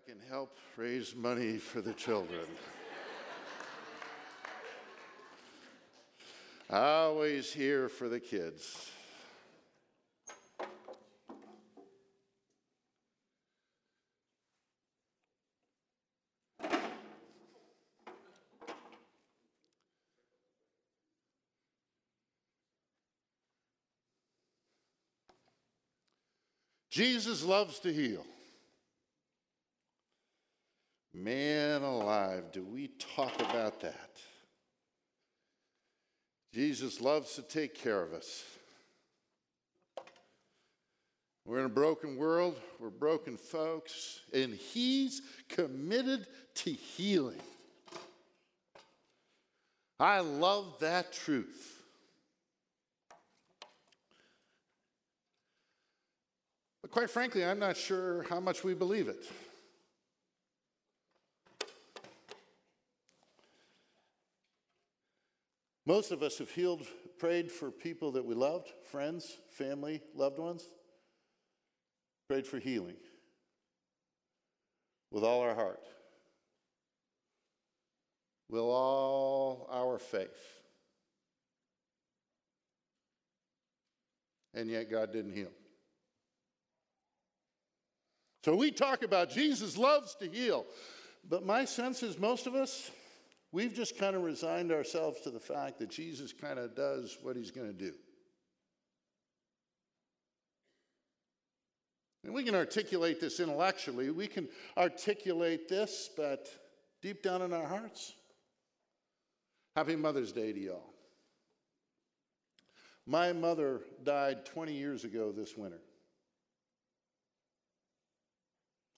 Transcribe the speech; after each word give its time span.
I 0.00 0.10
can 0.10 0.20
help 0.30 0.56
raise 0.76 1.14
money 1.14 1.58
for 1.58 1.80
the 1.80 1.92
children. 1.92 2.46
Always 6.70 7.52
here 7.52 7.88
for 7.88 8.08
the 8.08 8.20
kids. 8.20 8.90
Jesus 26.90 27.44
loves 27.44 27.78
to 27.80 27.92
heal. 27.92 28.24
Man 31.12 31.82
alive, 31.82 32.52
do 32.52 32.64
we 32.64 32.88
talk 33.16 33.34
about 33.40 33.80
that? 33.80 34.10
Jesus 36.54 37.00
loves 37.00 37.34
to 37.34 37.42
take 37.42 37.74
care 37.74 38.02
of 38.02 38.12
us. 38.12 38.44
We're 41.44 41.60
in 41.60 41.66
a 41.66 41.68
broken 41.68 42.16
world, 42.16 42.60
we're 42.78 42.90
broken 42.90 43.36
folks, 43.36 44.20
and 44.32 44.54
He's 44.54 45.22
committed 45.48 46.26
to 46.56 46.70
healing. 46.70 47.40
I 49.98 50.20
love 50.20 50.76
that 50.80 51.12
truth. 51.12 51.82
But 56.82 56.90
quite 56.90 57.10
frankly, 57.10 57.44
I'm 57.44 57.58
not 57.58 57.76
sure 57.76 58.24
how 58.30 58.40
much 58.40 58.64
we 58.64 58.74
believe 58.74 59.08
it. 59.08 59.24
Most 65.86 66.12
of 66.12 66.22
us 66.22 66.38
have 66.38 66.50
healed, 66.50 66.86
prayed 67.18 67.50
for 67.50 67.70
people 67.70 68.12
that 68.12 68.24
we 68.24 68.34
loved, 68.34 68.68
friends, 68.90 69.38
family, 69.50 70.02
loved 70.14 70.38
ones, 70.38 70.68
prayed 72.28 72.46
for 72.46 72.58
healing 72.58 72.96
with 75.10 75.24
all 75.24 75.40
our 75.40 75.54
heart, 75.54 75.82
with 78.48 78.60
all 78.60 79.68
our 79.70 79.98
faith. 79.98 80.28
And 84.52 84.68
yet 84.68 84.90
God 84.90 85.12
didn't 85.12 85.32
heal. 85.32 85.50
So 88.44 88.54
we 88.56 88.70
talk 88.70 89.02
about 89.02 89.30
Jesus 89.30 89.76
loves 89.76 90.14
to 90.16 90.28
heal, 90.28 90.66
but 91.28 91.44
my 91.44 91.64
sense 91.64 92.02
is 92.02 92.18
most 92.18 92.46
of 92.46 92.54
us 92.54 92.90
We've 93.52 93.74
just 93.74 93.98
kind 93.98 94.14
of 94.14 94.22
resigned 94.22 94.70
ourselves 94.70 95.20
to 95.22 95.30
the 95.30 95.40
fact 95.40 95.78
that 95.80 95.90
Jesus 95.90 96.32
kind 96.32 96.58
of 96.58 96.76
does 96.76 97.18
what 97.22 97.36
he's 97.36 97.50
going 97.50 97.66
to 97.66 97.72
do. 97.72 97.92
And 102.24 102.34
we 102.34 102.44
can 102.44 102.54
articulate 102.54 103.20
this 103.20 103.40
intellectually, 103.40 104.10
we 104.10 104.26
can 104.26 104.48
articulate 104.76 105.68
this, 105.68 106.10
but 106.16 106.48
deep 107.02 107.22
down 107.22 107.42
in 107.42 107.52
our 107.52 107.66
hearts, 107.66 108.12
happy 109.74 109.96
Mother's 109.96 110.32
Day 110.32 110.52
to 110.52 110.60
y'all. 110.60 110.90
My 113.06 113.32
mother 113.32 113.80
died 114.04 114.44
20 114.44 114.72
years 114.72 115.04
ago 115.04 115.32
this 115.32 115.56
winter. 115.56 115.80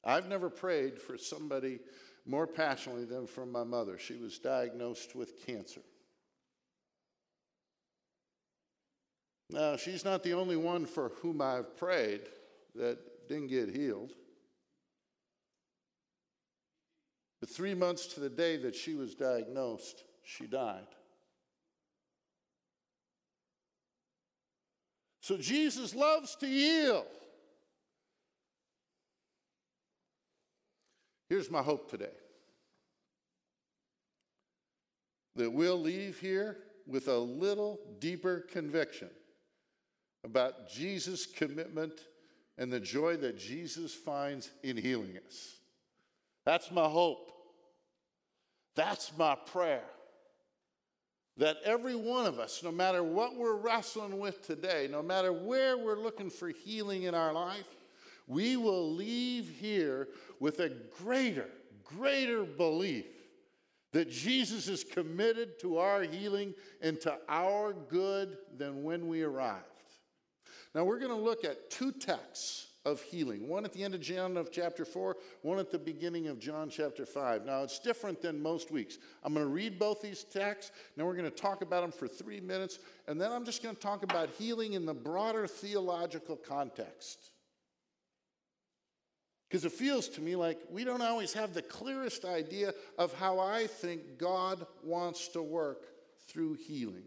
I've 0.05 0.29
never 0.29 0.51
prayed 0.51 0.99
for 0.99 1.17
somebody 1.17 1.79
more 2.27 2.47
passionately 2.47 3.05
than 3.05 3.27
from 3.27 3.51
my 3.51 3.65
mother. 3.65 3.99
She 3.99 4.15
was 4.15 4.39
diagnosed 4.39 5.15
with 5.15 5.45
cancer. 5.47 5.81
Now, 9.51 9.77
she's 9.77 10.05
not 10.05 10.23
the 10.23 10.33
only 10.33 10.57
one 10.57 10.87
for 10.87 11.11
whom 11.21 11.43
I've 11.43 11.77
prayed 11.77 12.23
that 12.75 13.29
didn't 13.29 13.49
get 13.49 13.69
healed. 13.69 14.13
But 17.41 17.51
three 17.51 17.75
months 17.75 18.07
to 18.15 18.21
the 18.21 18.31
day 18.31 18.57
that 18.59 18.75
she 18.75 18.95
was 18.95 19.15
diagnosed, 19.15 20.05
she 20.25 20.47
died. 20.47 20.87
So 25.21 25.37
Jesus 25.37 25.95
loves 25.95 26.35
to 26.37 26.47
heal. 26.47 27.05
Here's 31.33 31.51
my 31.51 31.63
hope 31.63 31.91
today 31.91 32.13
that 35.35 35.51
we'll 35.51 35.81
leave 35.81 36.19
here 36.19 36.59
with 36.87 37.09
a 37.09 37.17
little 37.17 37.81
deeper 38.01 38.41
conviction 38.41 39.09
about 40.25 40.69
Jesus' 40.69 41.25
commitment 41.25 42.03
and 42.59 42.71
the 42.71 42.81
joy 42.81 43.17
that 43.17 43.39
Jesus 43.39 43.95
finds 43.95 44.51
in 44.63 44.77
healing 44.77 45.17
us. 45.27 45.57
That's 46.45 46.71
my 46.71 46.87
hope. 46.87 47.33
That's 48.77 49.11
my 49.17 49.35
prayer. 49.35 49.89
That 51.39 51.57
every 51.65 51.97
one 51.97 52.27
of 52.27 52.41
us, 52.41 52.63
no 52.63 52.71
matter 52.71 53.03
what 53.03 53.39
we're 53.39 53.57
wrestling 53.57 54.19
with 54.19 54.47
today, 54.47 54.87
no 54.91 55.03
matter 55.03 55.33
where 55.33 55.79
we're 55.79 55.99
looking 55.99 56.29
for 56.29 56.51
healing 56.51 57.05
in 57.05 57.15
our 57.15 57.33
life, 57.33 57.75
we 58.27 58.57
will 58.57 58.93
leave 58.93 59.49
here 59.49 60.09
with 60.41 60.61
a 60.61 60.71
greater, 61.03 61.49
greater 61.85 62.45
belief 62.45 63.07
that 63.93 64.11
Jesus 64.11 64.69
is 64.69 64.85
committed 64.85 65.59
to 65.61 65.79
our 65.79 66.03
healing 66.03 66.55
and 66.81 67.01
to 67.03 67.17
our 67.29 67.73
good 67.73 68.39
than 68.57 68.83
when 68.83 69.07
we 69.07 69.23
arrived. 69.23 69.67
Now, 70.75 70.85
we're 70.85 70.99
going 70.99 71.11
to 71.11 71.17
look 71.17 71.45
at 71.45 71.71
two 71.71 71.93
texts 71.93 72.69
of 72.85 73.01
healing 73.01 73.49
one 73.49 73.65
at 73.65 73.73
the 73.73 73.85
end 73.85 73.95
of 73.95 74.01
John 74.01 74.37
of 74.37 74.51
chapter 74.51 74.85
4, 74.85 75.17
one 75.43 75.59
at 75.59 75.71
the 75.71 75.79
beginning 75.79 76.29
of 76.29 76.39
John 76.39 76.69
chapter 76.69 77.07
5. 77.07 77.45
Now, 77.45 77.63
it's 77.63 77.79
different 77.79 78.21
than 78.21 78.43
most 78.43 78.71
weeks. 78.71 78.99
I'm 79.23 79.35
going 79.35 79.47
to 79.47 79.53
read 79.53 79.79
both 79.79 80.03
these 80.03 80.25
texts, 80.25 80.73
then 80.97 81.07
we're 81.07 81.15
going 81.15 81.31
to 81.31 81.37
talk 81.37 81.63
about 81.63 81.83
them 81.83 81.93
for 81.93 82.09
three 82.09 82.41
minutes, 82.41 82.79
and 83.07 83.21
then 83.21 83.31
I'm 83.31 83.45
just 83.45 83.63
going 83.63 83.77
to 83.77 83.81
talk 83.81 84.03
about 84.03 84.31
healing 84.31 84.73
in 84.73 84.85
the 84.85 84.95
broader 84.95 85.47
theological 85.47 86.37
context. 86.37 87.32
Because 89.53 89.67
it 89.67 89.73
feels 89.73 90.09
to 90.09 90.23
me 90.23 90.35
like 90.35 90.59
we 90.71 90.83
don't 90.83 91.03
always 91.03 91.35
have 91.35 91.53
the 91.53 91.61
clearest 91.61 92.25
idea 92.25 92.73
of 92.97 93.13
how 93.13 93.39
I 93.39 93.67
think 93.67 94.17
God 94.17 94.67
wants 94.83 95.29
to 95.29 95.43
work 95.43 95.89
through 96.27 96.55
healing. 96.55 97.05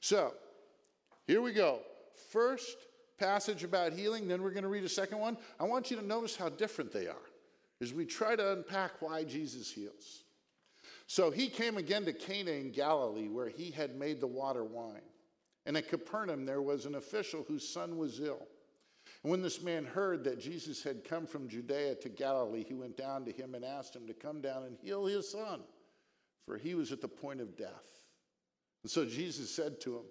So, 0.00 0.34
here 1.26 1.40
we 1.40 1.54
go. 1.54 1.80
First 2.30 2.76
passage 3.18 3.64
about 3.64 3.94
healing, 3.94 4.28
then 4.28 4.42
we're 4.42 4.50
going 4.50 4.64
to 4.64 4.68
read 4.68 4.84
a 4.84 4.88
second 4.88 5.18
one. 5.18 5.38
I 5.58 5.64
want 5.64 5.90
you 5.90 5.96
to 5.96 6.04
notice 6.04 6.36
how 6.36 6.50
different 6.50 6.92
they 6.92 7.06
are 7.06 7.16
as 7.80 7.94
we 7.94 8.04
try 8.04 8.36
to 8.36 8.52
unpack 8.52 9.00
why 9.00 9.24
Jesus 9.24 9.72
heals. 9.72 10.24
So, 11.06 11.30
he 11.30 11.48
came 11.48 11.78
again 11.78 12.04
to 12.04 12.12
Cana 12.12 12.50
in 12.50 12.70
Galilee 12.70 13.28
where 13.28 13.48
he 13.48 13.70
had 13.70 13.96
made 13.96 14.20
the 14.20 14.26
water 14.26 14.62
wine. 14.62 15.00
And 15.64 15.74
at 15.74 15.88
Capernaum, 15.88 16.44
there 16.44 16.60
was 16.60 16.84
an 16.84 16.96
official 16.96 17.46
whose 17.48 17.66
son 17.66 17.96
was 17.96 18.20
ill. 18.20 18.46
And 19.22 19.30
when 19.30 19.42
this 19.42 19.62
man 19.62 19.84
heard 19.84 20.24
that 20.24 20.40
Jesus 20.40 20.82
had 20.82 21.04
come 21.04 21.26
from 21.26 21.48
Judea 21.48 21.96
to 21.96 22.08
Galilee, 22.08 22.64
he 22.66 22.74
went 22.74 22.96
down 22.96 23.24
to 23.24 23.32
him 23.32 23.54
and 23.54 23.64
asked 23.64 23.94
him 23.96 24.06
to 24.06 24.14
come 24.14 24.40
down 24.40 24.64
and 24.64 24.76
heal 24.80 25.06
his 25.06 25.28
son, 25.28 25.60
for 26.46 26.56
he 26.56 26.74
was 26.74 26.92
at 26.92 27.00
the 27.00 27.08
point 27.08 27.40
of 27.40 27.56
death. 27.56 28.04
And 28.82 28.90
so 28.90 29.04
Jesus 29.04 29.50
said 29.50 29.80
to 29.82 29.96
him, 29.96 30.04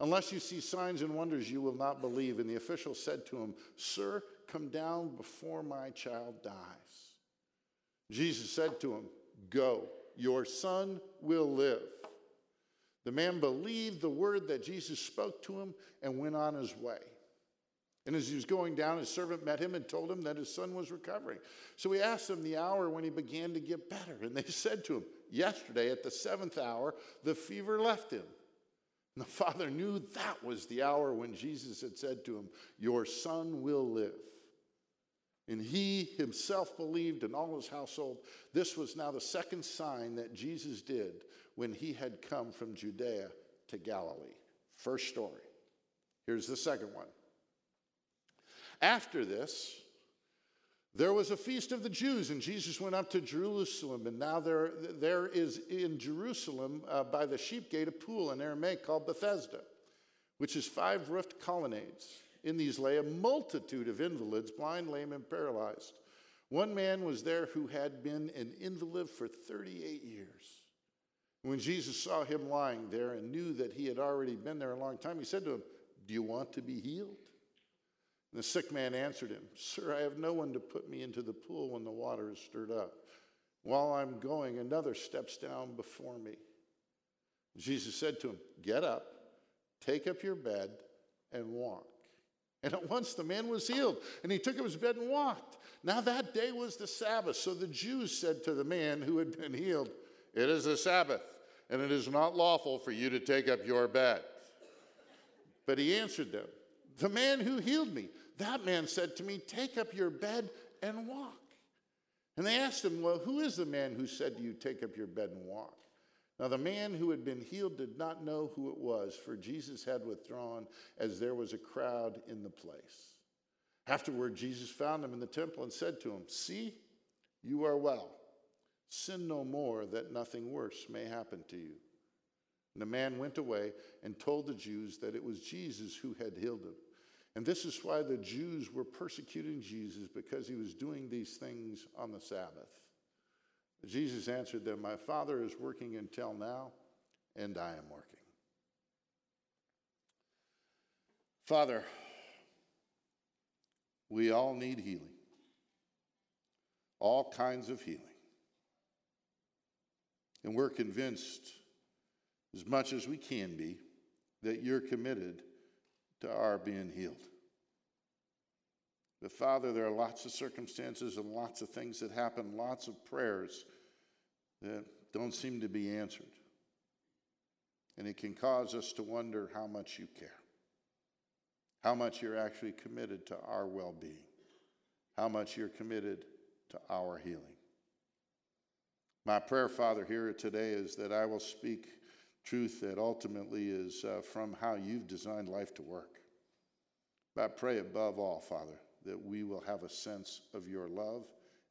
Unless 0.00 0.32
you 0.32 0.40
see 0.40 0.60
signs 0.60 1.02
and 1.02 1.14
wonders, 1.14 1.50
you 1.50 1.60
will 1.60 1.76
not 1.76 2.00
believe. 2.00 2.40
And 2.40 2.50
the 2.50 2.56
official 2.56 2.94
said 2.94 3.24
to 3.26 3.36
him, 3.36 3.54
Sir, 3.76 4.22
come 4.48 4.68
down 4.68 5.14
before 5.16 5.62
my 5.62 5.90
child 5.90 6.42
dies. 6.42 6.52
Jesus 8.10 8.50
said 8.50 8.80
to 8.80 8.92
him, 8.92 9.04
Go, 9.50 9.88
your 10.16 10.44
son 10.44 11.00
will 11.20 11.52
live. 11.52 11.82
The 13.04 13.12
man 13.12 13.38
believed 13.38 14.00
the 14.00 14.08
word 14.08 14.48
that 14.48 14.64
Jesus 14.64 14.98
spoke 14.98 15.42
to 15.44 15.60
him 15.60 15.74
and 16.02 16.18
went 16.18 16.34
on 16.34 16.54
his 16.54 16.74
way. 16.76 16.98
And 18.06 18.14
as 18.14 18.28
he 18.28 18.34
was 18.34 18.44
going 18.44 18.74
down, 18.74 18.98
his 18.98 19.08
servant 19.08 19.44
met 19.44 19.58
him 19.58 19.74
and 19.74 19.88
told 19.88 20.10
him 20.10 20.22
that 20.22 20.36
his 20.36 20.52
son 20.54 20.74
was 20.74 20.90
recovering. 20.90 21.38
So 21.76 21.90
he 21.90 22.00
asked 22.00 22.28
them 22.28 22.42
the 22.42 22.58
hour 22.58 22.90
when 22.90 23.02
he 23.02 23.10
began 23.10 23.54
to 23.54 23.60
get 23.60 23.88
better. 23.88 24.18
And 24.22 24.36
they 24.36 24.42
said 24.48 24.84
to 24.84 24.96
him, 24.96 25.04
Yesterday 25.30 25.90
at 25.90 26.02
the 26.02 26.10
seventh 26.10 26.58
hour, 26.58 26.94
the 27.22 27.34
fever 27.34 27.80
left 27.80 28.10
him. 28.10 28.24
And 29.16 29.24
the 29.24 29.30
father 29.30 29.70
knew 29.70 30.00
that 30.14 30.42
was 30.44 30.66
the 30.66 30.82
hour 30.82 31.14
when 31.14 31.34
Jesus 31.34 31.80
had 31.80 31.96
said 31.96 32.24
to 32.26 32.36
him, 32.36 32.48
Your 32.78 33.06
son 33.06 33.62
will 33.62 33.88
live. 33.90 34.12
And 35.48 35.60
he 35.60 36.08
himself 36.16 36.76
believed 36.76 37.22
and 37.22 37.34
all 37.34 37.56
his 37.56 37.68
household. 37.68 38.18
This 38.52 38.76
was 38.76 38.96
now 38.96 39.10
the 39.10 39.20
second 39.20 39.64
sign 39.64 40.14
that 40.16 40.34
Jesus 40.34 40.82
did 40.82 41.24
when 41.54 41.72
he 41.72 41.92
had 41.92 42.22
come 42.22 42.50
from 42.50 42.74
Judea 42.74 43.28
to 43.68 43.78
Galilee. 43.78 44.36
First 44.76 45.08
story. 45.08 45.42
Here's 46.26 46.46
the 46.46 46.56
second 46.56 46.94
one. 46.94 47.06
After 48.84 49.24
this, 49.24 49.80
There 50.96 51.12
was 51.12 51.32
a 51.32 51.36
feast 51.36 51.72
of 51.72 51.82
the 51.82 51.88
Jews, 51.88 52.30
and 52.30 52.40
Jesus 52.40 52.80
went 52.80 52.94
up 52.94 53.10
to 53.10 53.20
Jerusalem. 53.20 54.06
And 54.06 54.16
now 54.16 54.38
there, 54.38 54.72
there 55.00 55.26
is 55.26 55.58
in 55.68 55.98
Jerusalem 55.98 56.84
uh, 56.88 57.02
by 57.02 57.26
the 57.26 57.38
sheep 57.38 57.68
gate 57.68 57.88
a 57.88 57.92
pool 57.92 58.30
in 58.30 58.40
Aramaic 58.40 58.86
called 58.86 59.06
Bethesda, 59.06 59.62
which 60.38 60.54
is 60.54 60.68
five 60.68 61.10
roofed 61.10 61.40
colonnades. 61.40 62.06
In 62.44 62.56
these 62.56 62.78
lay 62.78 62.98
a 62.98 63.02
multitude 63.02 63.88
of 63.88 64.00
invalids, 64.00 64.52
blind, 64.52 64.88
lame, 64.88 65.12
and 65.12 65.28
paralyzed. 65.28 65.94
One 66.50 66.72
man 66.72 67.02
was 67.02 67.24
there 67.24 67.46
who 67.46 67.66
had 67.66 68.02
been 68.04 68.30
an 68.36 68.52
invalid 68.60 69.10
for 69.10 69.26
38 69.26 70.04
years. 70.04 70.62
When 71.42 71.58
Jesus 71.58 72.00
saw 72.00 72.22
him 72.22 72.48
lying 72.48 72.88
there 72.90 73.14
and 73.14 73.32
knew 73.32 73.52
that 73.54 73.72
he 73.72 73.86
had 73.86 73.98
already 73.98 74.36
been 74.36 74.60
there 74.60 74.72
a 74.72 74.76
long 74.76 74.98
time, 74.98 75.18
he 75.18 75.24
said 75.24 75.44
to 75.46 75.54
him, 75.54 75.62
Do 76.06 76.14
you 76.14 76.22
want 76.22 76.52
to 76.52 76.62
be 76.62 76.78
healed? 76.78 77.16
The 78.34 78.42
sick 78.42 78.72
man 78.72 78.94
answered 78.94 79.30
him, 79.30 79.42
Sir, 79.56 79.94
I 79.96 80.02
have 80.02 80.18
no 80.18 80.32
one 80.32 80.52
to 80.54 80.60
put 80.60 80.90
me 80.90 81.02
into 81.02 81.22
the 81.22 81.32
pool 81.32 81.70
when 81.70 81.84
the 81.84 81.90
water 81.90 82.32
is 82.32 82.38
stirred 82.38 82.72
up. 82.72 82.92
While 83.62 83.92
I'm 83.92 84.18
going, 84.18 84.58
another 84.58 84.92
steps 84.94 85.36
down 85.36 85.76
before 85.76 86.18
me. 86.18 86.34
Jesus 87.56 87.94
said 87.94 88.18
to 88.20 88.30
him, 88.30 88.36
Get 88.60 88.82
up, 88.82 89.06
take 89.84 90.08
up 90.08 90.22
your 90.24 90.34
bed, 90.34 90.70
and 91.32 91.52
walk. 91.52 91.86
And 92.64 92.72
at 92.72 92.90
once 92.90 93.14
the 93.14 93.22
man 93.22 93.48
was 93.48 93.68
healed, 93.68 93.98
and 94.22 94.32
he 94.32 94.38
took 94.38 94.58
up 94.58 94.64
his 94.64 94.76
bed 94.76 94.96
and 94.96 95.08
walked. 95.08 95.58
Now 95.84 96.00
that 96.00 96.34
day 96.34 96.50
was 96.50 96.76
the 96.76 96.86
Sabbath. 96.88 97.36
So 97.36 97.54
the 97.54 97.68
Jews 97.68 98.16
said 98.16 98.42
to 98.44 98.54
the 98.54 98.64
man 98.64 99.00
who 99.00 99.18
had 99.18 99.38
been 99.38 99.54
healed, 99.54 99.90
It 100.34 100.48
is 100.48 100.64
the 100.64 100.76
Sabbath, 100.76 101.20
and 101.70 101.80
it 101.80 101.92
is 101.92 102.08
not 102.08 102.36
lawful 102.36 102.80
for 102.80 102.90
you 102.90 103.10
to 103.10 103.20
take 103.20 103.48
up 103.48 103.64
your 103.64 103.86
bed. 103.86 104.22
But 105.66 105.78
he 105.78 105.96
answered 105.96 106.32
them, 106.32 106.46
The 106.98 107.08
man 107.08 107.38
who 107.38 107.58
healed 107.58 107.94
me 107.94 108.08
that 108.38 108.64
man 108.64 108.86
said 108.86 109.16
to 109.16 109.22
me, 109.22 109.38
Take 109.38 109.78
up 109.78 109.94
your 109.94 110.10
bed 110.10 110.50
and 110.82 111.06
walk. 111.06 111.40
And 112.36 112.46
they 112.46 112.58
asked 112.58 112.84
him, 112.84 113.02
Well, 113.02 113.18
who 113.18 113.40
is 113.40 113.56
the 113.56 113.66
man 113.66 113.94
who 113.94 114.06
said 114.06 114.36
to 114.36 114.42
you, 114.42 114.52
Take 114.52 114.82
up 114.82 114.96
your 114.96 115.06
bed 115.06 115.30
and 115.30 115.44
walk? 115.44 115.76
Now, 116.40 116.48
the 116.48 116.58
man 116.58 116.94
who 116.94 117.10
had 117.10 117.24
been 117.24 117.40
healed 117.40 117.76
did 117.76 117.96
not 117.96 118.24
know 118.24 118.50
who 118.56 118.68
it 118.70 118.78
was, 118.78 119.16
for 119.24 119.36
Jesus 119.36 119.84
had 119.84 120.04
withdrawn 120.04 120.66
as 120.98 121.20
there 121.20 121.34
was 121.34 121.52
a 121.52 121.58
crowd 121.58 122.20
in 122.28 122.42
the 122.42 122.50
place. 122.50 123.12
Afterward, 123.86 124.34
Jesus 124.34 124.68
found 124.68 125.04
him 125.04 125.12
in 125.12 125.20
the 125.20 125.26
temple 125.26 125.62
and 125.62 125.72
said 125.72 126.00
to 126.00 126.10
him, 126.10 126.22
See, 126.26 126.74
you 127.44 127.64
are 127.64 127.76
well. 127.76 128.16
Sin 128.88 129.28
no 129.28 129.44
more, 129.44 129.86
that 129.86 130.12
nothing 130.12 130.50
worse 130.50 130.86
may 130.90 131.04
happen 131.04 131.44
to 131.50 131.56
you. 131.56 131.74
And 132.74 132.82
the 132.82 132.86
man 132.86 133.18
went 133.18 133.38
away 133.38 133.72
and 134.02 134.18
told 134.18 134.46
the 134.46 134.54
Jews 134.54 134.98
that 134.98 135.14
it 135.14 135.22
was 135.22 135.40
Jesus 135.40 135.94
who 135.94 136.14
had 136.18 136.36
healed 136.36 136.62
him. 136.62 136.74
And 137.36 137.44
this 137.44 137.64
is 137.64 137.80
why 137.82 138.02
the 138.02 138.16
Jews 138.16 138.72
were 138.72 138.84
persecuting 138.84 139.60
Jesus 139.60 140.06
because 140.14 140.46
he 140.46 140.54
was 140.54 140.74
doing 140.74 141.08
these 141.08 141.36
things 141.36 141.86
on 141.98 142.12
the 142.12 142.20
Sabbath. 142.20 142.68
Jesus 143.86 144.28
answered 144.28 144.64
them, 144.64 144.80
My 144.80 144.96
Father 144.96 145.42
is 145.42 145.52
working 145.58 145.96
until 145.96 146.32
now, 146.32 146.72
and 147.36 147.58
I 147.58 147.70
am 147.70 147.90
working. 147.90 148.20
Father, 151.46 151.84
we 154.08 154.30
all 154.30 154.54
need 154.54 154.78
healing, 154.78 155.10
all 157.00 157.30
kinds 157.36 157.68
of 157.68 157.82
healing. 157.82 158.00
And 160.44 160.54
we're 160.54 160.70
convinced, 160.70 161.48
as 162.54 162.66
much 162.66 162.92
as 162.92 163.08
we 163.08 163.16
can 163.16 163.56
be, 163.56 163.78
that 164.42 164.62
you're 164.62 164.80
committed 164.80 165.42
to 166.24 166.32
our 166.32 166.58
being 166.58 166.90
healed. 166.94 167.22
But 169.20 169.32
Father, 169.32 169.72
there 169.72 169.86
are 169.86 169.90
lots 169.90 170.24
of 170.24 170.32
circumstances 170.32 171.16
and 171.16 171.30
lots 171.30 171.62
of 171.62 171.68
things 171.70 172.00
that 172.00 172.10
happen, 172.10 172.56
lots 172.56 172.88
of 172.88 173.04
prayers 173.04 173.64
that 174.62 174.84
don't 175.12 175.34
seem 175.34 175.60
to 175.60 175.68
be 175.68 175.96
answered. 175.96 176.26
And 177.96 178.06
it 178.06 178.16
can 178.16 178.34
cause 178.34 178.74
us 178.74 178.92
to 178.94 179.02
wonder 179.02 179.50
how 179.54 179.66
much 179.66 179.98
you 179.98 180.08
care, 180.18 180.40
how 181.82 181.94
much 181.94 182.20
you're 182.20 182.36
actually 182.36 182.72
committed 182.72 183.26
to 183.26 183.36
our 183.46 183.66
well 183.66 183.94
being, 183.98 184.24
how 185.16 185.28
much 185.28 185.56
you're 185.56 185.68
committed 185.68 186.24
to 186.70 186.80
our 186.90 187.18
healing. 187.18 187.54
My 189.26 189.38
prayer, 189.38 189.68
Father, 189.68 190.04
here 190.04 190.32
today 190.32 190.70
is 190.70 190.96
that 190.96 191.12
I 191.12 191.24
will 191.24 191.40
speak 191.40 191.86
truth 192.44 192.80
that 192.82 192.98
ultimately 192.98 193.68
is 193.70 194.04
uh, 194.04 194.20
from 194.20 194.54
how 194.60 194.74
you've 194.74 195.06
designed 195.06 195.48
life 195.48 195.72
to 195.74 195.82
work. 195.82 196.13
But 197.34 197.44
I 197.44 197.48
pray 197.48 197.78
above 197.78 198.18
all, 198.18 198.40
Father, 198.40 198.78
that 199.04 199.22
we 199.22 199.44
will 199.44 199.62
have 199.66 199.82
a 199.82 199.88
sense 199.88 200.42
of 200.54 200.68
your 200.68 200.88
love 200.88 201.24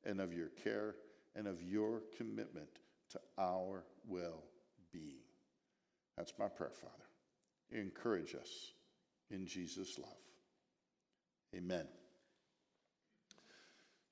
and 0.03 0.19
of 0.19 0.33
your 0.33 0.49
care 0.49 0.95
and 1.35 1.47
of 1.47 1.61
your 1.61 2.01
commitment 2.17 2.67
to 3.11 3.19
our 3.37 3.85
well 4.07 4.43
being. 4.91 5.23
That's 6.17 6.33
my 6.37 6.47
prayer, 6.47 6.73
Father. 6.73 7.81
Encourage 7.81 8.35
us 8.35 8.73
in 9.31 9.47
Jesus' 9.47 9.97
love. 9.97 10.09
Amen. 11.55 11.87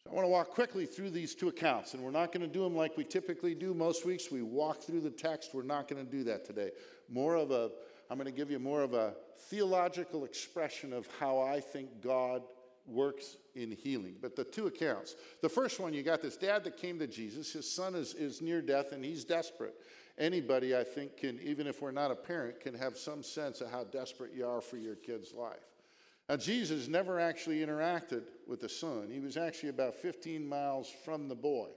So 0.03 0.09
I 0.09 0.15
want 0.15 0.25
to 0.25 0.29
walk 0.29 0.49
quickly 0.49 0.87
through 0.87 1.11
these 1.11 1.35
two 1.35 1.47
accounts, 1.47 1.93
and 1.93 2.01
we're 2.01 2.09
not 2.09 2.31
going 2.31 2.41
to 2.41 2.51
do 2.51 2.63
them 2.63 2.75
like 2.75 2.97
we 2.97 3.03
typically 3.03 3.53
do 3.53 3.75
most 3.75 4.03
weeks. 4.03 4.31
We 4.31 4.41
walk 4.41 4.81
through 4.81 5.01
the 5.01 5.11
text. 5.11 5.51
We're 5.53 5.61
not 5.61 5.87
going 5.87 6.03
to 6.03 6.11
do 6.11 6.23
that 6.23 6.43
today. 6.43 6.71
More 7.07 7.35
of 7.35 7.51
a, 7.51 7.69
I'm 8.11 8.17
going 8.17 8.25
to 8.25 8.37
give 8.37 8.51
you 8.51 8.59
more 8.59 8.81
of 8.81 8.93
a 8.93 9.13
theological 9.49 10.25
expression 10.25 10.91
of 10.91 11.07
how 11.17 11.39
I 11.39 11.61
think 11.61 12.01
God 12.01 12.41
works 12.85 13.37
in 13.55 13.71
healing. 13.71 14.15
But 14.21 14.35
the 14.35 14.43
two 14.43 14.67
accounts. 14.67 15.15
The 15.41 15.47
first 15.47 15.79
one, 15.79 15.93
you 15.93 16.03
got 16.03 16.21
this 16.21 16.35
dad 16.35 16.65
that 16.65 16.75
came 16.75 16.99
to 16.99 17.07
Jesus. 17.07 17.53
His 17.53 17.71
son 17.71 17.95
is, 17.95 18.13
is 18.13 18.41
near 18.41 18.61
death 18.61 18.91
and 18.91 19.05
he's 19.05 19.23
desperate. 19.23 19.75
Anybody, 20.17 20.75
I 20.75 20.83
think, 20.83 21.15
can, 21.15 21.39
even 21.41 21.67
if 21.67 21.81
we're 21.81 21.91
not 21.91 22.11
a 22.11 22.15
parent, 22.15 22.59
can 22.59 22.73
have 22.73 22.97
some 22.97 23.23
sense 23.23 23.61
of 23.61 23.71
how 23.71 23.85
desperate 23.85 24.33
you 24.35 24.45
are 24.45 24.59
for 24.59 24.75
your 24.75 24.95
kid's 24.95 25.33
life. 25.33 25.63
Now, 26.27 26.35
Jesus 26.35 26.89
never 26.89 27.17
actually 27.17 27.59
interacted 27.59 28.23
with 28.45 28.59
the 28.59 28.67
son. 28.67 29.07
He 29.09 29.21
was 29.21 29.37
actually 29.37 29.69
about 29.69 29.95
15 29.95 30.45
miles 30.45 30.91
from 31.05 31.29
the 31.29 31.35
boy. 31.35 31.69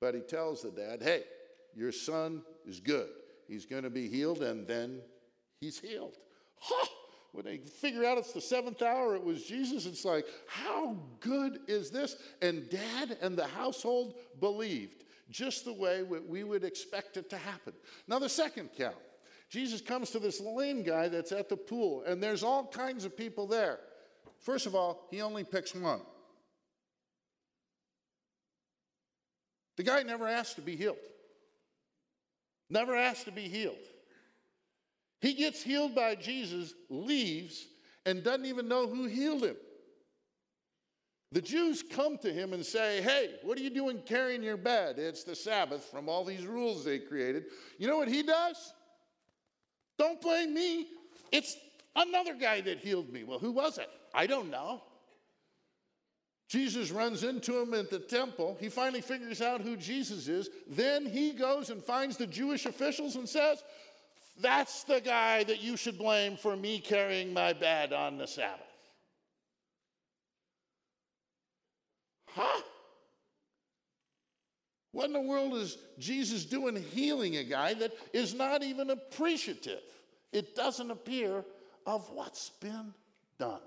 But 0.00 0.16
he 0.16 0.20
tells 0.20 0.62
the 0.62 0.72
dad, 0.72 1.00
hey, 1.00 1.22
your 1.76 1.92
son 1.92 2.42
is 2.66 2.80
good. 2.80 3.10
He's 3.46 3.66
going 3.66 3.84
to 3.84 3.90
be 3.90 4.08
healed, 4.08 4.42
and 4.42 4.66
then 4.66 5.00
he's 5.60 5.78
healed. 5.78 6.16
When 7.32 7.44
they 7.44 7.58
figure 7.58 8.04
out 8.04 8.18
it's 8.18 8.32
the 8.32 8.40
seventh 8.40 8.82
hour, 8.82 9.14
it 9.14 9.22
was 9.22 9.44
Jesus, 9.44 9.86
it's 9.86 10.04
like, 10.04 10.26
how 10.48 10.96
good 11.20 11.60
is 11.68 11.90
this? 11.90 12.16
And 12.42 12.68
dad 12.68 13.18
and 13.22 13.36
the 13.36 13.46
household 13.46 14.14
believed, 14.40 15.04
just 15.30 15.64
the 15.64 15.72
way 15.72 16.02
we 16.02 16.42
would 16.42 16.64
expect 16.64 17.16
it 17.16 17.30
to 17.30 17.36
happen. 17.36 17.72
Now, 18.08 18.18
the 18.18 18.28
second 18.28 18.70
count 18.76 18.96
Jesus 19.48 19.80
comes 19.80 20.10
to 20.10 20.20
this 20.20 20.40
lame 20.40 20.84
guy 20.84 21.08
that's 21.08 21.32
at 21.32 21.48
the 21.48 21.56
pool, 21.56 22.04
and 22.06 22.22
there's 22.22 22.44
all 22.44 22.66
kinds 22.66 23.04
of 23.04 23.16
people 23.16 23.46
there. 23.46 23.80
First 24.38 24.66
of 24.66 24.76
all, 24.76 25.08
he 25.10 25.20
only 25.20 25.42
picks 25.42 25.74
one. 25.74 26.00
The 29.76 29.82
guy 29.82 30.02
never 30.04 30.28
asked 30.28 30.54
to 30.56 30.62
be 30.62 30.76
healed. 30.76 30.96
Never 32.68 32.94
asked 32.94 33.24
to 33.24 33.32
be 33.32 33.48
healed. 33.48 33.76
He 35.20 35.34
gets 35.34 35.62
healed 35.62 35.94
by 35.94 36.14
Jesus, 36.14 36.74
leaves, 36.88 37.66
and 38.06 38.24
doesn't 38.24 38.46
even 38.46 38.68
know 38.68 38.86
who 38.86 39.06
healed 39.06 39.44
him. 39.44 39.56
The 41.32 41.42
Jews 41.42 41.84
come 41.88 42.18
to 42.18 42.32
him 42.32 42.52
and 42.52 42.64
say, 42.64 43.00
Hey, 43.02 43.36
what 43.42 43.56
are 43.56 43.62
you 43.62 43.70
doing 43.70 44.02
carrying 44.04 44.42
your 44.42 44.56
bed? 44.56 44.98
It's 44.98 45.22
the 45.22 45.36
Sabbath 45.36 45.84
from 45.84 46.08
all 46.08 46.24
these 46.24 46.44
rules 46.44 46.84
they 46.84 46.98
created. 46.98 47.44
You 47.78 47.86
know 47.86 47.96
what 47.96 48.08
he 48.08 48.22
does? 48.22 48.72
Don't 49.96 50.20
blame 50.20 50.52
me. 50.54 50.88
It's 51.30 51.56
another 51.94 52.34
guy 52.34 52.62
that 52.62 52.78
healed 52.78 53.12
me. 53.12 53.22
Well, 53.22 53.38
who 53.38 53.52
was 53.52 53.78
it? 53.78 53.88
I 54.12 54.26
don't 54.26 54.50
know. 54.50 54.82
Jesus 56.48 56.90
runs 56.90 57.22
into 57.22 57.60
him 57.60 57.74
at 57.74 57.90
the 57.90 58.00
temple. 58.00 58.56
He 58.58 58.68
finally 58.68 59.02
figures 59.02 59.40
out 59.40 59.60
who 59.60 59.76
Jesus 59.76 60.26
is. 60.26 60.48
Then 60.66 61.06
he 61.06 61.30
goes 61.30 61.70
and 61.70 61.80
finds 61.80 62.16
the 62.16 62.26
Jewish 62.26 62.66
officials 62.66 63.14
and 63.14 63.28
says, 63.28 63.62
That's 64.40 64.84
the 64.84 65.00
guy 65.00 65.44
that 65.44 65.60
you 65.60 65.76
should 65.76 65.98
blame 65.98 66.36
for 66.36 66.56
me 66.56 66.78
carrying 66.78 67.32
my 67.32 67.52
bed 67.52 67.92
on 67.92 68.18
the 68.18 68.26
Sabbath. 68.26 68.66
Huh? 72.28 72.62
What 74.92 75.06
in 75.06 75.12
the 75.12 75.20
world 75.20 75.54
is 75.54 75.78
Jesus 75.98 76.44
doing 76.44 76.76
healing 76.76 77.36
a 77.36 77.44
guy 77.44 77.74
that 77.74 77.92
is 78.12 78.34
not 78.34 78.62
even 78.62 78.90
appreciative? 78.90 79.80
It 80.32 80.54
doesn't 80.56 80.90
appear 80.90 81.44
of 81.86 82.08
what's 82.10 82.50
been 82.50 82.92
done. 83.38 83.60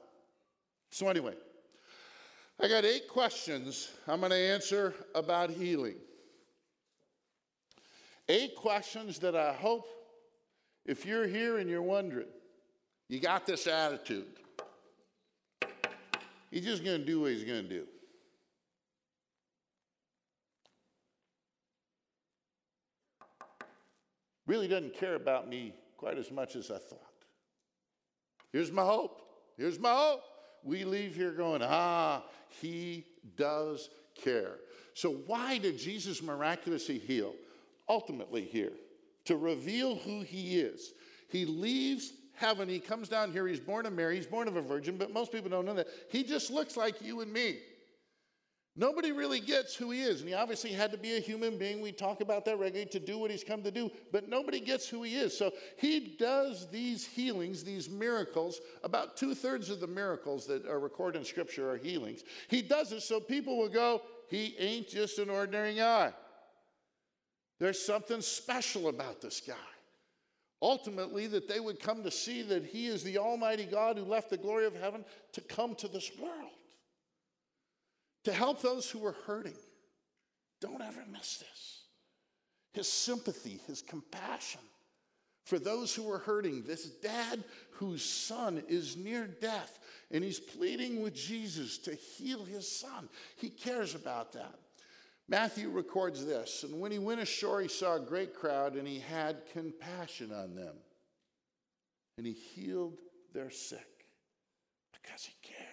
So, 0.92 1.08
anyway, 1.08 1.34
I 2.60 2.68
got 2.68 2.86
eight 2.86 3.08
questions 3.08 3.92
I'm 4.08 4.20
going 4.20 4.32
to 4.32 4.38
answer 4.38 4.94
about 5.16 5.50
healing. 5.50 5.96
Eight 8.30 8.56
questions 8.56 9.20
that 9.20 9.36
I 9.36 9.54
hope, 9.54 9.88
if 10.86 11.06
you're 11.06 11.28
here 11.28 11.58
and 11.58 11.70
you're 11.70 11.82
wondering, 11.82 12.28
you 13.08 13.20
got 13.20 13.46
this 13.46 13.68
attitude, 13.68 14.26
he's 16.52 16.66
just 16.66 16.84
going 16.84 17.00
to 17.00 17.06
do 17.06 17.22
what 17.22 17.32
he's 17.32 17.44
going 17.44 17.64
to 17.64 17.70
do. 17.70 17.86
Really 24.46 24.68
doesn't 24.68 24.94
care 24.96 25.16
about 25.16 25.48
me 25.48 25.74
quite 25.98 26.18
as 26.18 26.30
much 26.30 26.56
as 26.56 26.70
I 26.70 26.78
thought. 26.78 27.00
Here's 28.52 28.72
my 28.72 28.84
hope. 28.84 29.22
Here's 29.58 29.80
my 29.80 29.94
hope. 29.94 30.22
We 30.64 30.84
leave 30.84 31.16
here 31.16 31.32
going, 31.32 31.62
ah, 31.64 32.24
he 32.62 33.06
does 33.38 33.90
care. 34.16 34.56
So, 34.94 35.12
why 35.26 35.58
did 35.58 35.78
Jesus 35.78 36.22
miraculously 36.22 37.00
heal? 37.00 37.34
Ultimately, 37.90 38.44
here, 38.44 38.74
to 39.26 39.38
reveal 39.38 39.96
who 39.96 40.22
he 40.22 40.60
is. 40.60 40.94
He 41.30 41.46
leaves 41.46 42.14
heaven, 42.36 42.68
he 42.68 42.80
comes 42.80 43.10
down 43.10 43.32
here, 43.32 43.48
he's 43.48 43.60
born 43.60 43.86
of 43.86 43.94
Mary, 43.94 44.16
he's 44.16 44.28
born 44.28 44.48
of 44.48 44.56
a 44.56 44.62
virgin, 44.62 44.98
but 44.98 45.14
most 45.14 45.32
people 45.32 45.50
don't 45.50 45.66
know 45.66 45.74
that. 45.74 45.88
He 46.10 46.24
just 46.24 46.52
looks 46.52 46.76
like 46.76 47.02
you 47.02 47.22
and 47.22 47.32
me. 47.32 47.60
Nobody 48.76 49.12
really 49.12 49.40
gets 49.40 49.76
who 49.76 49.92
he 49.92 50.02
is. 50.02 50.22
And 50.22 50.30
he 50.30 50.34
obviously 50.34 50.72
had 50.72 50.92
to 50.94 50.98
be 50.98 51.16
a 51.16 51.20
human 51.20 51.60
being. 51.60 51.80
We 51.80 51.92
talk 51.92 52.22
about 52.22 52.44
that 52.46 52.58
regularly 52.58 52.90
to 52.90 53.00
do 53.00 53.20
what 53.20 53.30
he's 53.30 53.44
come 53.44 53.62
to 53.62 53.70
do, 53.70 53.92
but 54.12 54.28
nobody 54.28 54.60
gets 54.60 54.90
who 54.90 55.04
he 55.04 55.16
is. 55.16 55.38
So 55.38 55.52
he 55.78 56.16
does 56.20 56.68
these 56.72 57.06
healings, 57.06 57.64
these 57.64 57.88
miracles. 57.88 58.62
About 58.84 59.16
two 59.16 59.36
thirds 59.36 59.70
of 59.70 59.80
the 59.80 59.86
miracles 59.86 60.48
that 60.48 60.66
are 60.66 60.80
recorded 60.80 61.20
in 61.20 61.26
Scripture 61.26 61.70
are 61.70 61.78
healings. 61.78 62.24
He 62.48 62.64
does 62.64 62.92
it 62.92 63.02
so 63.02 63.20
people 63.20 63.58
will 63.58 63.70
go, 63.70 64.02
he 64.28 64.56
ain't 64.58 64.90
just 64.90 65.20
an 65.20 65.30
ordinary 65.30 65.76
guy. 65.76 66.14
There's 67.64 67.82
something 67.82 68.20
special 68.20 68.90
about 68.90 69.22
this 69.22 69.40
guy. 69.40 69.54
Ultimately, 70.62 71.28
that 71.28 71.48
they 71.48 71.62
would 71.62 71.80
come 71.80 72.04
to 72.04 72.12
see 72.12 72.42
that 72.42 72.66
he 72.66 72.88
is 72.88 73.06
the 73.06 73.20
Almighty 73.20 73.64
God 73.64 73.98
who 73.98 74.04
left 74.04 74.30
the 74.30 74.36
glory 74.36 74.66
of 74.66 74.76
heaven 74.76 75.06
to 75.32 75.40
come 75.40 75.74
to 75.76 75.88
this 75.88 76.12
world 76.20 76.52
to 78.26 78.34
help 78.34 78.62
those 78.62 78.90
who 78.90 79.06
are 79.06 79.16
hurting. 79.26 79.56
Don't 80.60 80.82
ever 80.82 81.06
miss 81.10 81.38
this. 81.38 81.84
His 82.74 82.92
sympathy, 82.92 83.62
his 83.66 83.82
compassion 83.82 84.60
for 85.46 85.58
those 85.58 85.96
who 85.96 86.12
are 86.12 86.20
hurting. 86.20 86.64
This 86.64 86.86
dad 86.86 87.46
whose 87.72 88.04
son 88.04 88.62
is 88.68 88.98
near 88.98 89.26
death, 89.26 89.80
and 90.12 90.22
he's 90.22 90.40
pleading 90.42 91.02
with 91.02 91.16
Jesus 91.16 91.78
to 91.78 91.96
heal 91.96 92.44
his 92.44 92.70
son. 92.70 93.08
He 93.38 93.50
cares 93.50 93.96
about 93.96 94.34
that. 94.34 94.60
Matthew 95.28 95.70
records 95.70 96.26
this 96.26 96.64
And 96.64 96.80
when 96.80 96.92
he 96.92 97.00
went 97.00 97.22
ashore, 97.22 97.62
he 97.62 97.68
saw 97.68 97.96
a 97.96 98.00
great 98.00 98.36
crowd, 98.36 98.76
and 98.76 98.88
he 98.88 99.00
had 99.00 99.46
compassion 99.52 100.32
on 100.32 100.56
them. 100.56 100.76
And 102.18 102.28
he 102.28 102.34
healed 102.34 103.00
their 103.34 103.50
sick 103.50 104.06
because 104.94 105.24
he 105.24 105.34
cared. 105.42 105.73